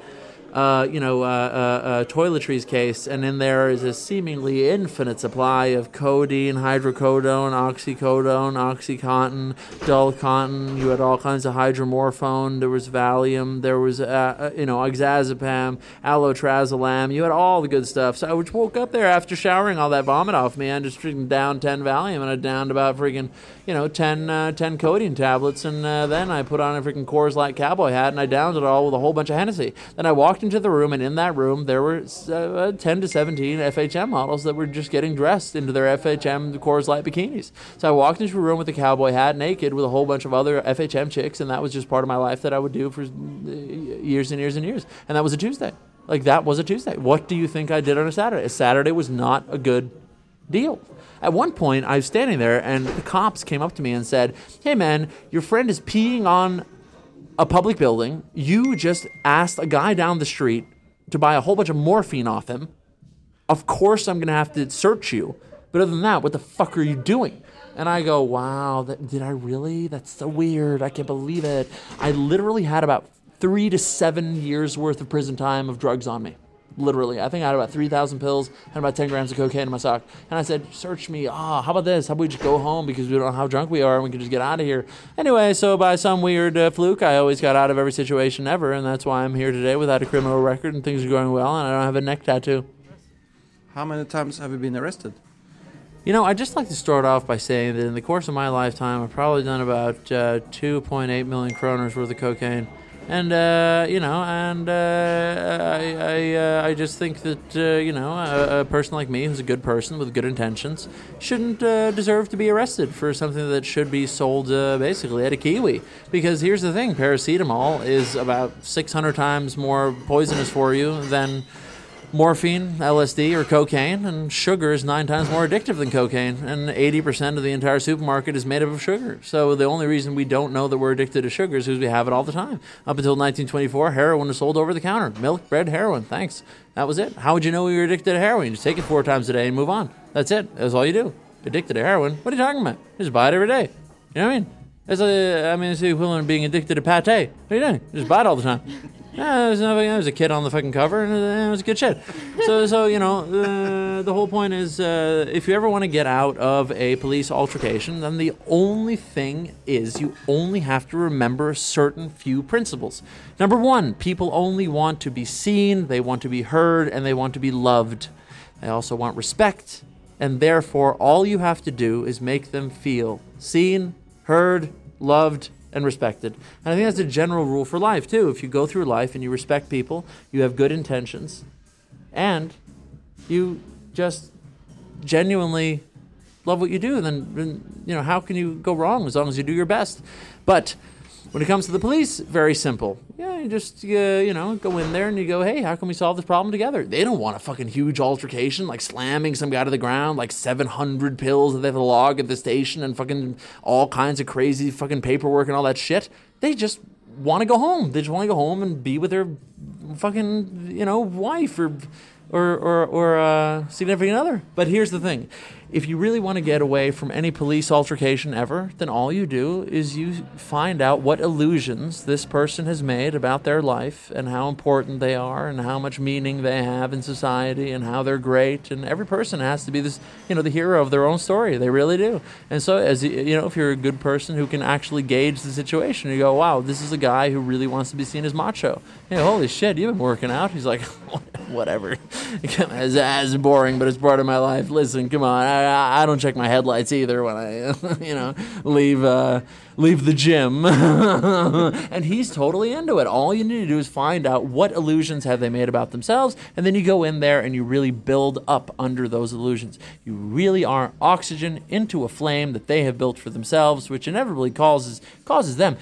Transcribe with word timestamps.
uh, 0.57 0.87
you 0.91 0.99
know, 0.99 1.21
uh, 1.21 1.27
uh, 1.27 1.87
uh, 1.87 2.03
toiletries 2.05 2.65
case, 2.65 3.05
and 3.05 3.23
in 3.23 3.37
there 3.37 3.69
is 3.69 3.83
a 3.83 3.93
seemingly 3.93 4.67
infinite 4.67 5.19
supply 5.19 5.67
of 5.67 5.91
codeine, 5.91 6.55
hydrocodone, 6.55 7.51
oxycodone, 7.51 8.53
oxycontin, 8.55 9.55
dull 9.85 10.11
cotton. 10.11 10.75
You 10.77 10.87
had 10.87 10.99
all 10.99 11.19
kinds 11.19 11.45
of 11.45 11.53
hydromorphone. 11.53 12.59
There 12.59 12.71
was 12.71 12.89
Valium. 12.89 13.61
There 13.61 13.79
was, 13.79 14.01
uh, 14.01 14.51
you 14.57 14.65
know, 14.65 14.77
oxazepam, 14.77 15.77
allotrazolam. 16.03 17.13
You 17.13 17.21
had 17.21 17.31
all 17.31 17.61
the 17.61 17.67
good 17.67 17.87
stuff. 17.87 18.17
So 18.17 18.35
I 18.35 18.41
just 18.41 18.51
woke 18.55 18.75
up 18.75 18.91
there 18.91 19.05
after 19.05 19.35
showering 19.35 19.77
all 19.77 19.91
that 19.91 20.05
vomit 20.05 20.33
off 20.33 20.57
me 20.57 20.69
and 20.69 20.83
just 20.83 20.99
freaking 20.99 21.27
down 21.29 21.59
10 21.59 21.83
Valium, 21.83 22.21
and 22.21 22.31
I 22.31 22.35
downed 22.35 22.71
about 22.71 22.97
freaking, 22.97 23.29
you 23.67 23.75
know, 23.75 23.87
10, 23.87 24.55
10 24.55 24.77
codeine 24.79 25.13
tablets, 25.13 25.65
and 25.65 25.85
then 25.85 26.31
I 26.31 26.41
put 26.41 26.59
on 26.59 26.75
a 26.75 26.81
freaking 26.81 27.05
Coors 27.05 27.35
Light 27.35 27.55
cowboy 27.55 27.91
hat, 27.91 28.07
and 28.07 28.19
I 28.19 28.25
downed 28.25 28.57
it 28.57 28.63
all 28.63 28.85
with 28.85 28.95
a 28.95 28.99
whole 28.99 29.13
bunch 29.13 29.29
of 29.29 29.35
Hennessy. 29.35 29.75
Then 29.95 30.07
I 30.07 30.13
walked 30.13 30.46
into 30.47 30.60
the 30.60 30.69
room, 30.69 30.93
and 30.93 31.03
in 31.03 31.15
that 31.15 31.36
room, 31.36 31.65
there 31.65 31.81
were 31.81 32.03
uh, 32.29 32.71
10 32.71 33.01
to 33.01 33.07
17 33.07 33.60
FHM 33.60 34.10
models 34.10 34.43
that 34.45 34.55
were 34.55 34.65
just 34.65 34.89
getting 34.89 35.13
dressed 35.13 35.55
into 35.55 35.73
their 35.73 35.97
FHM 35.97 36.57
Coors 36.60 36.88
Light 36.88 37.03
bikinis. 37.03 37.51
So 37.77 37.89
I 37.89 37.91
walked 37.91 38.21
into 38.21 38.38
a 38.38 38.41
room 38.41 38.57
with 38.57 38.69
a 38.69 38.73
cowboy 38.73 39.12
hat, 39.12 39.36
naked, 39.36 39.73
with 39.73 39.83
a 39.83 39.89
whole 39.89 40.05
bunch 40.05 40.25
of 40.25 40.33
other 40.33 40.62
FHM 40.62 41.12
chicks, 41.12 41.41
and 41.41 41.49
that 41.49 41.62
was 41.62 41.73
just 41.73 41.89
part 41.89 42.03
of 42.03 42.07
my 42.07 42.15
life 42.15 42.41
that 42.41 42.53
I 42.53 42.60
would 42.60 42.71
do 42.71 42.89
for 42.89 43.01
uh, 43.03 43.05
years 43.05 44.31
and 44.31 44.39
years 44.39 44.55
and 44.55 44.65
years. 44.65 44.86
And 45.07 45.15
that 45.15 45.23
was 45.23 45.33
a 45.33 45.38
Tuesday. 45.38 45.73
Like, 46.07 46.23
that 46.23 46.45
was 46.45 46.57
a 46.57 46.63
Tuesday. 46.63 46.95
What 46.95 47.27
do 47.27 47.36
you 47.36 47.47
think 47.47 47.69
I 47.69 47.81
did 47.81 47.97
on 47.97 48.07
a 48.07 48.12
Saturday? 48.12 48.45
A 48.45 48.49
Saturday 48.49 48.91
was 48.91 49.10
not 49.10 49.45
a 49.49 49.57
good 49.57 49.91
deal. 50.49 50.79
At 51.21 51.33
one 51.33 51.51
point, 51.51 51.86
I 51.86 51.97
was 51.97 52.05
standing 52.05 52.39
there, 52.39 52.63
and 52.63 52.86
the 52.86 53.01
cops 53.01 53.43
came 53.43 53.62
up 53.62 53.75
to 53.75 53.81
me 53.81 53.91
and 53.91 54.05
said, 54.05 54.36
Hey, 54.63 54.75
man, 54.75 55.10
your 55.31 55.41
friend 55.41 55.69
is 55.69 55.81
peeing 55.81 56.25
on 56.25 56.65
a 57.39 57.45
public 57.45 57.78
building. 57.78 58.23
You 58.34 58.76
just 58.76 59.08
asked 59.23 59.60
a 59.60 59.65
guy 59.65 59.93
down 59.93 60.19
the 60.19 60.26
street 60.26 60.65
to 61.12 61.19
buy 61.19 61.36
a 61.36 61.41
whole 61.41 61.56
bunch 61.56 61.69
of 61.69 61.76
morphine 61.76 62.28
off 62.28 62.47
him. 62.47 62.69
Of 63.47 63.65
course, 63.65 64.08
I'm 64.08 64.17
going 64.17 64.28
to 64.28 64.34
have 64.34 64.54
to 64.54 64.69
search 64.69 65.13
you. 65.13 65.36
But 65.71 65.82
other 65.82 65.91
than 65.91 66.02
that, 66.02 66.23
what 66.23 66.34
the 66.34 66.39
fuck 66.39 66.78
are 66.78 66.82
you 66.82 66.95
doing? 66.95 67.43
And 67.76 67.88
I 67.88 68.02
go, 68.02 68.21
wow, 68.23 68.84
that, 68.84 69.08
did 69.08 69.21
I 69.21 69.30
really? 69.30 69.88
That's 69.88 70.10
so 70.10 70.28
weird. 70.28 70.82
I 70.82 70.89
can't 70.89 71.08
believe 71.08 71.45
it. 71.45 71.69
I 72.00 72.12
literally 72.12 72.63
had 72.63 72.84
about 72.84 73.10
three 73.39 73.69
to 73.69 73.78
seven 73.78 74.41
years 74.41 74.78
worth 74.78 75.00
of 75.00 75.10
prison 75.10 75.36
time 75.36 75.69
of 75.69 75.78
drugs 75.78 76.08
on 76.08 76.23
me 76.23 76.36
literally. 76.77 77.19
I 77.19 77.27
think 77.27 77.43
I 77.43 77.47
had 77.47 77.55
about 77.55 77.71
3,000 77.71 78.19
pills 78.19 78.49
and 78.67 78.77
about 78.77 78.95
10 78.95 79.09
grams 79.09 79.31
of 79.31 79.37
cocaine 79.37 79.63
in 79.63 79.69
my 79.69 79.77
sock. 79.77 80.03
And 80.29 80.39
I 80.39 80.43
said, 80.43 80.73
search 80.73 81.09
me. 81.09 81.27
Ah, 81.27 81.59
oh, 81.59 81.61
how 81.61 81.71
about 81.71 81.85
this? 81.85 82.07
How 82.07 82.13
about 82.13 82.21
we 82.21 82.27
just 82.27 82.43
go 82.43 82.57
home 82.57 82.85
because 82.85 83.07
we 83.07 83.15
don't 83.15 83.25
know 83.25 83.31
how 83.31 83.47
drunk 83.47 83.69
we 83.69 83.81
are 83.81 83.95
and 83.95 84.03
we 84.03 84.09
can 84.09 84.19
just 84.19 84.31
get 84.31 84.41
out 84.41 84.59
of 84.59 84.65
here. 84.65 84.85
Anyway, 85.17 85.53
so 85.53 85.75
by 85.75 85.95
some 85.95 86.21
weird 86.21 86.57
uh, 86.57 86.69
fluke, 86.69 87.01
I 87.01 87.17
always 87.17 87.41
got 87.41 87.55
out 87.55 87.71
of 87.71 87.77
every 87.77 87.91
situation 87.91 88.47
ever. 88.47 88.71
And 88.71 88.85
that's 88.85 89.05
why 89.05 89.23
I'm 89.23 89.35
here 89.35 89.51
today 89.51 89.75
without 89.75 90.01
a 90.01 90.05
criminal 90.05 90.41
record 90.41 90.73
and 90.73 90.83
things 90.83 91.03
are 91.03 91.09
going 91.09 91.31
well 91.31 91.57
and 91.57 91.67
I 91.67 91.71
don't 91.71 91.83
have 91.83 91.95
a 91.95 92.01
neck 92.01 92.23
tattoo. 92.23 92.65
How 93.73 93.85
many 93.85 94.05
times 94.05 94.37
have 94.37 94.51
you 94.51 94.57
been 94.57 94.75
arrested? 94.75 95.13
You 96.05 96.13
know, 96.13 96.23
I'd 96.23 96.37
just 96.37 96.55
like 96.55 96.69
to 96.69 96.75
start 96.75 97.03
off 97.03 97.27
by 97.27 97.35
saying 97.35 97.75
that 97.75 97.85
in 97.85 97.93
the 97.93 98.01
course 98.01 98.29
of 98.29 98.33
my 98.33 98.47
lifetime, 98.47 99.03
I've 99.03 99.09
probably 99.09 99.43
done 99.43 99.59
about 99.59 100.09
uh, 100.09 100.39
2.8 100.51 101.27
million 101.27 101.53
kroners 101.53 101.95
worth 101.95 102.09
of 102.09 102.17
cocaine 102.17 102.67
and 103.07 103.31
uh, 103.31 103.85
you 103.89 103.99
know, 103.99 104.21
and 104.23 104.67
uh, 104.67 105.77
I 105.79 105.95
I, 105.95 106.33
uh, 106.35 106.67
I 106.67 106.73
just 106.73 106.99
think 106.99 107.21
that 107.21 107.55
uh, 107.55 107.79
you 107.79 107.93
know 107.93 108.11
a, 108.11 108.61
a, 108.61 108.65
person 108.65 108.95
like 108.95 109.09
me, 109.09 109.25
who's 109.25 109.39
a 109.39 109.43
good 109.43 109.63
person 109.63 109.97
with 109.97 110.13
good 110.13 110.25
intentions, 110.25 110.89
shouldn't 111.19 111.63
uh, 111.63 111.91
deserve 111.91 112.29
to 112.29 112.37
be 112.37 112.49
arrested 112.49 112.93
for 112.93 113.13
something 113.13 113.49
that 113.49 113.65
should 113.65 113.89
be 113.89 114.05
sold 114.07 114.51
uh, 114.51 114.77
basically 114.77 115.25
at 115.25 115.31
a 115.31 115.37
kiwi. 115.37 115.81
Because 116.11 116.41
here's 116.41 116.61
the 116.61 116.73
thing: 116.73 116.95
paracetamol 116.95 117.85
is 117.85 118.15
about 118.15 118.65
600 118.65 119.15
times 119.15 119.55
more 119.55 119.95
poisonous 120.05 120.49
for 120.49 120.73
you 120.73 121.01
than 121.03 121.43
morphine, 122.13 122.73
LSD, 122.73 123.33
or 123.33 123.43
cocaine, 123.43 124.05
and 124.05 124.31
sugar 124.31 124.71
is 124.71 124.83
nine 124.83 125.07
times 125.07 125.29
more 125.29 125.47
addictive 125.47 125.77
than 125.77 125.91
cocaine, 125.91 126.37
and 126.37 126.69
80% 126.69 127.37
of 127.37 127.43
the 127.43 127.51
entire 127.51 127.79
supermarket 127.79 128.35
is 128.35 128.45
made 128.45 128.63
up 128.63 128.69
of 128.69 128.81
sugar. 128.81 129.19
So 129.23 129.55
the 129.55 129.65
only 129.65 129.85
reason 129.87 130.15
we 130.15 130.25
don't 130.25 130.53
know 130.53 130.67
that 130.67 130.77
we're 130.77 130.91
addicted 130.91 131.23
to 131.23 131.29
sugar 131.29 131.57
is 131.57 131.67
because 131.67 131.79
we 131.79 131.87
have 131.87 132.07
it 132.07 132.13
all 132.13 132.23
the 132.23 132.31
time. 132.31 132.59
Up 132.85 132.97
until 132.97 133.15
1924, 133.15 133.91
heroin 133.91 134.27
was 134.27 134.37
sold 134.37 134.57
over 134.57 134.73
the 134.73 134.81
counter. 134.81 135.19
Milk, 135.19 135.47
bread, 135.49 135.67
heroin. 135.67 136.03
Thanks. 136.03 136.43
That 136.75 136.87
was 136.87 136.97
it. 136.97 137.13
How 137.13 137.33
would 137.33 137.43
you 137.43 137.51
know 137.51 137.67
you 137.67 137.77
were 137.77 137.83
addicted 137.83 138.13
to 138.13 138.19
heroin? 138.19 138.53
Just 138.53 138.63
take 138.63 138.77
it 138.77 138.83
four 138.83 139.03
times 139.03 139.29
a 139.29 139.33
day 139.33 139.47
and 139.47 139.55
move 139.55 139.69
on. 139.69 139.89
That's 140.13 140.31
it. 140.31 140.55
That's 140.55 140.73
all 140.73 140.85
you 140.85 140.93
do. 140.93 141.13
Addicted 141.45 141.73
to 141.73 141.83
heroin? 141.83 142.15
What 142.17 142.33
are 142.33 142.37
you 142.37 142.43
talking 142.43 142.61
about? 142.61 142.77
Just 142.97 143.11
buy 143.11 143.29
it 143.29 143.33
every 143.33 143.47
day. 143.47 143.69
You 144.15 144.21
know 144.21 144.27
what 144.27 144.33
I 144.33 144.39
mean? 144.39 144.49
It's 144.87 145.01
a, 145.01 145.51
I 145.51 145.55
mean, 145.57 145.71
it's 145.71 145.81
the 145.81 145.89
equivalent 145.89 146.21
of 146.21 146.27
being 146.27 146.45
addicted 146.45 146.75
to 146.75 146.81
pate. 146.81 147.01
What 147.01 147.51
are 147.51 147.55
you 147.55 147.59
doing? 147.59 147.81
Just 147.93 148.07
buy 148.07 148.21
it 148.21 148.27
all 148.27 148.37
the 148.37 148.43
time. 148.43 148.61
Yeah, 149.17 149.47
there's, 149.47 149.60
no, 149.60 149.75
there's 149.75 150.06
a 150.06 150.12
kid 150.12 150.30
on 150.30 150.43
the 150.43 150.51
fucking 150.51 150.71
cover, 150.71 151.03
and 151.03 151.12
it 151.12 151.49
was 151.49 151.62
a 151.62 151.63
good 151.63 151.80
shit. 151.80 151.97
So, 152.45 152.67
so 152.67 152.86
you 152.86 152.99
know, 152.99 153.21
uh, 153.21 154.03
the 154.03 154.13
whole 154.13 154.27
point 154.27 154.53
is, 154.53 154.80
uh, 154.80 155.25
if 155.27 155.47
you 155.47 155.56
ever 155.56 155.67
want 155.67 155.82
to 155.82 155.88
get 155.88 156.06
out 156.06 156.38
of 156.38 156.71
a 156.73 156.97
police 156.97 157.32
altercation, 157.32 158.01
then 158.01 158.19
the 158.19 158.34
only 158.45 158.95
thing 158.95 159.56
is 159.65 159.99
you 159.99 160.15
only 160.27 160.60
have 160.60 160.88
to 160.89 160.97
remember 160.97 161.56
certain 161.56 162.12
few 162.12 162.43
principles. 162.43 163.01
Number 163.39 163.58
one, 163.58 163.95
people 163.95 164.30
only 164.34 164.67
want 164.67 164.99
to 165.01 165.10
be 165.10 165.25
seen, 165.25 165.88
they 165.88 165.99
want 165.99 166.21
to 166.21 166.30
be 166.30 166.43
heard, 166.43 166.88
and 166.88 167.03
they 167.03 167.15
want 167.15 167.34
to 167.34 167.39
be 167.39 167.49
loved. 167.49 168.10
They 168.62 168.67
also 168.67 168.95
want 168.95 169.17
respect, 169.17 169.82
and 170.19 170.39
therefore, 170.39 170.93
all 170.93 171.25
you 171.25 171.39
have 171.39 171.63
to 171.63 171.71
do 171.71 172.06
is 172.06 172.21
make 172.21 172.51
them 172.51 172.69
feel 172.69 173.19
seen, 173.39 173.95
heard, 174.25 174.71
loved, 174.99 175.49
and 175.77 175.85
respected. 175.85 176.33
And 176.65 176.73
I 176.73 176.75
think 176.75 176.87
that's 176.87 176.99
a 176.99 177.05
general 177.05 177.45
rule 177.45 177.63
for 177.63 177.79
life, 177.79 178.07
too. 178.07 178.29
If 178.29 178.43
you 178.43 178.49
go 178.49 178.67
through 178.67 178.83
life 178.83 179.15
and 179.15 179.23
you 179.23 179.29
respect 179.29 179.69
people, 179.69 180.05
you 180.31 180.41
have 180.41 180.57
good 180.57 180.71
intentions, 180.71 181.45
and 182.11 182.53
you 183.29 183.61
just 183.93 184.31
genuinely 185.05 185.83
love 186.43 186.59
what 186.59 186.69
you 186.69 186.79
do, 186.79 186.99
then, 186.99 187.61
you 187.85 187.95
know, 187.95 188.01
how 188.01 188.19
can 188.19 188.35
you 188.35 188.55
go 188.55 188.73
wrong 188.73 189.05
as 189.05 189.15
long 189.15 189.27
as 189.27 189.37
you 189.37 189.43
do 189.43 189.53
your 189.53 189.65
best? 189.65 190.01
But 190.45 190.75
when 191.31 191.43
it 191.43 191.45
comes 191.45 191.65
to 191.65 191.71
the 191.71 191.79
police, 191.79 192.19
very 192.19 192.55
simple. 192.55 192.99
Yeah, 193.17 193.39
you 193.39 193.49
just 193.49 193.83
uh, 193.83 193.87
you 193.87 194.33
know 194.33 194.55
go 194.55 194.77
in 194.77 194.93
there 194.93 195.07
and 195.07 195.17
you 195.17 195.27
go, 195.27 195.41
hey, 195.41 195.61
how 195.61 195.75
can 195.75 195.87
we 195.87 195.93
solve 195.93 196.17
this 196.17 196.25
problem 196.25 196.51
together? 196.51 196.83
They 196.83 197.03
don't 197.03 197.19
want 197.19 197.35
a 197.35 197.39
fucking 197.39 197.69
huge 197.69 197.99
altercation, 197.99 198.67
like 198.67 198.81
slamming 198.81 199.35
some 199.35 199.49
guy 199.49 199.63
to 199.63 199.69
the 199.71 199.77
ground, 199.77 200.17
like 200.17 200.31
700 200.31 201.17
pills 201.17 201.53
that 201.53 201.59
they 201.59 201.67
have 201.67 201.75
to 201.75 201.81
log 201.81 202.19
at 202.19 202.27
the 202.27 202.35
station 202.35 202.83
and 202.83 202.95
fucking 202.95 203.37
all 203.63 203.87
kinds 203.87 204.19
of 204.19 204.25
crazy 204.25 204.71
fucking 204.71 205.01
paperwork 205.01 205.47
and 205.47 205.55
all 205.55 205.63
that 205.63 205.77
shit. 205.77 206.09
They 206.39 206.53
just 206.53 206.79
want 207.17 207.41
to 207.41 207.45
go 207.45 207.57
home. 207.57 207.91
They 207.91 208.01
just 208.01 208.11
want 208.11 208.23
to 208.23 208.27
go 208.27 208.35
home 208.35 208.61
and 208.61 208.83
be 208.83 208.97
with 208.97 209.11
their 209.11 209.27
fucking 209.95 210.71
you 210.71 210.85
know 210.85 210.99
wife 210.99 211.57
or 211.59 211.77
or 212.29 212.57
or, 212.57 212.85
or 212.85 213.19
uh, 213.19 213.67
significant 213.67 214.17
other. 214.17 214.43
But 214.55 214.67
here's 214.67 214.91
the 214.91 214.99
thing: 214.99 215.29
if 215.71 215.88
you 215.88 215.97
really 215.97 216.19
want 216.19 216.38
to 216.38 216.41
get 216.41 216.62
away 216.62 216.91
from 216.91 217.12
any 217.12 217.30
police 217.30 217.71
altercation 217.71 218.34
ever, 218.34 218.71
then 218.77 218.88
all 218.88 219.12
you 219.12 219.25
do 219.25 219.63
is 219.63 219.97
you 219.97 220.13
find 220.36 220.82
out 220.82 221.01
what 221.01 221.19
illusions 221.19 222.06
this 222.06 222.25
person 222.25 222.65
has 222.65 222.82
made 222.82 223.13
about 223.13 223.43
their 223.43 223.62
life 223.62 224.12
and 224.15 224.30
how 224.30 224.47
important 224.47 224.99
they 224.99 225.13
are 225.13 225.49
and 225.49 225.62
how 225.62 225.77
much 225.77 225.99
meaning 225.99 226.41
they 226.41 226.63
have 226.63 226.93
in 226.93 227.01
society 227.01 227.71
and 227.71 227.84
how 227.84 228.01
they're 228.01 228.17
great. 228.17 228.71
And 228.71 228.86
every 228.86 229.06
person 229.06 229.39
has 229.41 229.65
to 229.65 229.71
be 229.71 229.82
this, 229.82 229.99
you 230.30 230.36
know, 230.36 230.41
the 230.41 230.49
hero 230.49 230.82
of 230.82 230.89
their 230.89 231.06
own 231.06 231.19
story. 231.19 231.58
They 231.58 231.69
really 231.69 231.97
do. 231.97 232.21
And 232.49 232.63
so, 232.63 232.77
as 232.77 233.03
you 233.03 233.36
know, 233.36 233.45
if 233.45 233.58
you're 233.58 233.71
a 233.71 233.75
good 233.75 233.99
person 233.99 234.36
who 234.36 234.47
can 234.47 234.62
actually 234.62 235.03
gauge 235.03 235.41
the 235.41 235.51
situation, 235.51 236.12
you 236.12 236.17
go, 236.17 236.34
"Wow, 236.34 236.62
this 236.62 236.82
is 236.82 236.91
a 236.91 236.97
guy 236.97 237.30
who 237.32 237.39
really 237.39 237.67
wants 237.67 237.89
to 237.91 237.95
be 237.95 238.06
seen 238.06 238.25
as 238.25 238.34
macho." 238.34 238.82
Hey, 239.10 239.17
holy 239.17 239.47
shit, 239.47 239.77
you've 239.77 239.91
been 239.91 239.99
working 239.99 240.32
out. 240.32 240.51
He's 240.51 240.65
like, 240.65 240.82
whatever. 241.47 241.97
it's 242.43 242.95
as 242.95 243.38
boring, 243.38 243.80
but 243.80 243.88
it's 243.88 243.97
part 243.97 244.19
of 244.19 244.25
my 244.25 244.38
life. 244.38 244.69
Listen, 244.69 245.10
come 245.10 245.23
on. 245.23 245.45
I, 245.45 245.56
I 245.65 246.05
don't 246.05 246.19
check 246.19 246.35
my 246.35 246.47
headlights 246.47 246.91
either 246.91 247.23
when 247.23 247.35
I, 247.35 247.67
you 248.05 248.13
know, 248.13 248.35
leave 248.63 249.03
uh, 249.03 249.41
leave 249.77 250.05
the 250.05 250.13
gym. 250.13 250.65
and 250.65 252.05
he's 252.05 252.31
totally 252.31 252.73
into 252.73 252.99
it. 252.99 253.07
All 253.07 253.33
you 253.33 253.43
need 253.43 253.61
to 253.61 253.67
do 253.67 253.79
is 253.79 253.87
find 253.87 254.25
out 254.25 254.45
what 254.45 254.71
illusions 254.71 255.23
have 255.23 255.39
they 255.39 255.49
made 255.49 255.69
about 255.69 255.91
themselves, 255.91 256.35
and 256.55 256.65
then 256.65 256.75
you 256.75 256.83
go 256.83 257.03
in 257.03 257.19
there 257.19 257.39
and 257.39 257.55
you 257.55 257.63
really 257.63 257.91
build 257.91 258.43
up 258.47 258.73
under 258.77 259.07
those 259.07 259.33
illusions. 259.33 259.79
You 260.03 260.13
really 260.13 260.63
are 260.65 260.93
oxygen 261.01 261.63
into 261.69 262.03
a 262.03 262.09
flame 262.09 262.53
that 262.53 262.67
they 262.67 262.83
have 262.83 262.97
built 262.97 263.17
for 263.19 263.29
themselves, 263.29 263.89
which 263.89 264.07
inevitably 264.07 264.51
causes 264.51 265.01
causes 265.25 265.57
them 265.57 265.77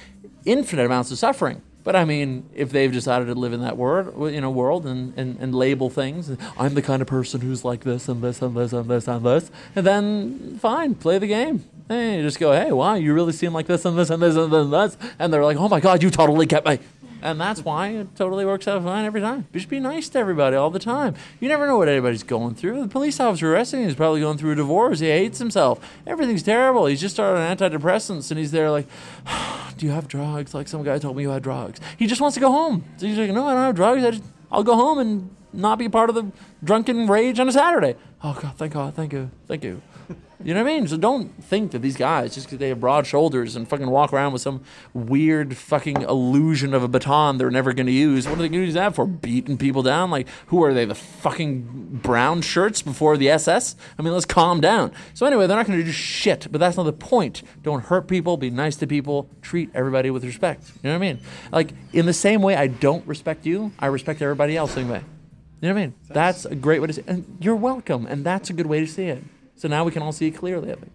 infinite 0.46 0.86
amounts 0.86 1.12
of 1.12 1.18
suffering. 1.18 1.62
But 1.86 1.96
I 1.96 2.04
mean, 2.04 2.50
if 2.56 2.72
they've 2.72 2.92
decided 2.92 3.26
to 3.28 3.36
live 3.36 3.54
in 3.54 3.62
that 3.62 3.78
world, 3.78 4.34
you 4.34 4.42
know, 4.42 4.50
world 4.50 4.88
and, 4.88 5.14
and, 5.16 5.38
and 5.40 5.54
label 5.54 5.92
things, 5.92 6.36
I'm 6.58 6.74
the 6.74 6.82
kind 6.82 7.00
of 7.00 7.08
person 7.08 7.42
who's 7.42 7.64
like 7.64 7.82
this 7.82 8.10
and 8.10 8.24
this 8.24 8.42
and 8.42 8.58
this 8.58 8.74
and 8.74 8.90
this 8.90 9.08
and 9.08 9.24
this, 9.24 9.52
and 9.76 9.86
then 9.86 10.58
fine, 10.60 10.96
play 10.96 11.20
the 11.20 11.28
game. 11.28 11.64
Hey, 11.88 12.24
just 12.24 12.40
go, 12.40 12.52
hey, 12.54 12.72
wow, 12.72 12.96
you 12.96 13.14
really 13.14 13.34
seem 13.34 13.54
like 13.54 13.68
this 13.68 13.86
and 13.86 13.96
this 13.96 14.10
and 14.10 14.20
this 14.20 14.36
and 14.36 14.52
this 14.52 14.64
and 14.64 14.74
this, 14.74 14.98
and 15.20 15.32
they're 15.32 15.44
like, 15.44 15.58
oh 15.58 15.70
my 15.70 15.80
god, 15.80 16.02
you 16.02 16.10
totally 16.10 16.48
kept 16.48 16.66
me. 16.66 16.80
And 17.26 17.42
that's 17.42 17.66
why 17.66 17.88
it 17.88 18.16
totally 18.16 18.46
works 18.46 18.68
out 18.68 18.84
fine 18.84 19.04
every 19.04 19.20
time. 19.20 19.48
Just 19.52 19.68
be 19.68 19.80
nice 19.80 20.10
to 20.10 20.20
everybody 20.20 20.56
all 20.56 20.70
the 20.70 20.78
time. 20.78 21.16
You 21.40 21.50
never 21.50 21.66
know 21.66 21.76
what 21.76 21.90
anybody's 21.90 22.22
going 22.22 22.54
through. 22.54 22.80
The 22.84 22.88
police 22.88 23.20
officer 23.20 23.52
arresting 23.52 23.82
him 23.82 23.90
is 23.90 23.96
probably 23.96 24.22
going 24.22 24.38
through 24.38 24.52
a 24.52 24.56
divorce. 24.56 25.00
He 25.00 25.08
hates 25.08 25.40
himself. 25.40 25.80
Everything's 26.06 26.44
terrible. 26.44 26.86
He's 26.86 27.02
just 27.02 27.16
started 27.16 27.40
on 27.40 27.58
antidepressants 27.58 28.30
and 28.30 28.38
he's 28.38 28.52
there 28.52 28.70
like, 28.70 28.86
do 29.78 29.88
you 29.88 29.92
have 29.92 30.08
drugs? 30.08 30.54
Like 30.54 30.68
some 30.68 30.84
guy 30.84 31.00
told 31.00 31.18
me 31.18 31.24
you 31.24 31.32
had 31.32 31.42
drugs. 31.42 31.80
He 31.98 32.06
just 32.06 32.22
wants 32.22 32.36
to 32.36 32.42
go 32.42 32.52
home. 32.52 32.86
So 32.98 33.08
he's 33.08 33.18
like, 33.18 33.32
no, 33.32 33.48
I 33.48 33.54
don't 33.54 33.64
have 33.64 33.76
drugs. 33.76 34.04
I 34.04 34.12
just 34.12 34.24
I'll 34.52 34.64
go 34.64 34.76
home 34.76 35.00
and 35.00 35.36
not 35.52 35.80
be 35.80 35.90
part 35.90 36.10
of 36.10 36.16
the 36.16 36.32
drunken 36.64 37.08
rage 37.08 37.40
on 37.40 37.50
a 37.50 37.52
Saturday. 37.52 37.96
Oh 38.24 38.38
God, 38.40 38.56
thank 38.56 38.74
God, 38.74 38.94
thank 38.94 39.14
you, 39.14 39.32
thank 39.48 39.64
you. 39.64 39.82
You 40.44 40.54
know 40.54 40.64
what 40.64 40.70
I 40.70 40.76
mean? 40.76 40.88
So 40.88 40.98
don't 40.98 41.44
think 41.44 41.72
that 41.72 41.80
these 41.80 41.98
guys, 41.98 42.36
just 42.36 42.46
because 42.46 42.60
they 42.60 42.70
have 42.70 42.80
broad 42.80 43.08
shoulders 43.08 43.56
and 43.56 43.68
fucking 43.68 43.90
walk 43.90 44.14
around 44.14 44.34
with 44.34 44.44
some 44.44 44.64
weird 44.94 45.58
fucking 45.58 46.04
illusion 46.04 46.76
of 46.76 46.84
a 46.84 46.88
baton 46.88 47.38
they're 47.38 47.50
never 47.50 47.74
going 47.74 47.88
to 47.88 47.92
use, 47.92 48.28
what 48.28 48.38
are 48.38 48.44
they 48.44 48.50
going 48.50 48.62
to 48.62 48.66
use 48.66 48.74
that 48.76 48.94
for? 48.94 49.08
Beating 49.08 49.58
people 49.58 49.82
down? 49.82 50.12
Like, 50.12 50.28
who 50.48 50.64
are 50.64 50.74
they? 50.74 50.86
The 50.86 50.94
fucking 50.94 52.00
brown 52.04 52.42
shirts 52.42 52.84
before 52.84 53.18
the 53.18 53.30
SS? 53.30 53.76
I 53.98 54.04
mean, 54.04 54.14
let's 54.14 54.26
calm 54.26 54.62
down. 54.62 54.92
So, 55.16 55.26
anyway, 55.26 55.48
they're 55.48 55.58
not 55.58 55.66
going 55.66 55.80
to 55.80 55.86
do 55.86 55.92
shit, 55.92 56.48
but 56.52 56.60
that's 56.60 56.78
not 56.78 56.84
the 56.84 56.94
point. 56.94 57.42
Don't 57.64 57.86
hurt 57.86 58.08
people, 58.08 58.38
be 58.38 58.52
nice 58.52 58.76
to 58.76 58.88
people, 58.88 59.30
treat 59.42 59.72
everybody 59.74 60.12
with 60.12 60.24
respect. 60.24 60.72
You 60.84 60.90
know 60.90 61.00
what 61.00 61.06
I 61.06 61.14
mean? 61.14 61.20
Like, 61.52 61.72
in 61.92 62.06
the 62.06 62.14
same 62.14 62.44
way 62.44 62.56
I 62.56 62.68
don't 62.68 63.08
respect 63.08 63.48
you, 63.48 63.72
I 63.80 63.88
respect 63.88 64.22
everybody 64.22 64.58
else 64.58 64.74
same 64.74 64.90
way. 64.90 65.02
You 65.62 65.70
know 65.70 65.74
what 65.74 65.82
I 65.82 65.86
mean? 65.86 65.94
That's 66.10 66.46
a 66.46 66.54
great 66.54 66.82
way 66.82 66.88
to 66.88 66.94
say 66.94 67.04
And 67.08 67.38
you're 67.40 67.56
welcome, 67.56 68.06
and 68.06 68.24
that's 68.24 68.52
a 68.52 68.54
good 68.54 68.68
way 68.68 68.82
to 68.82 68.88
see 68.88 69.06
it. 69.06 69.24
So 69.56 69.68
now 69.68 69.84
we 69.84 69.92
can 69.92 70.02
all 70.02 70.12
see 70.12 70.28
it 70.28 70.32
clearly, 70.32 70.72
I 70.72 70.76
think. 70.76 70.92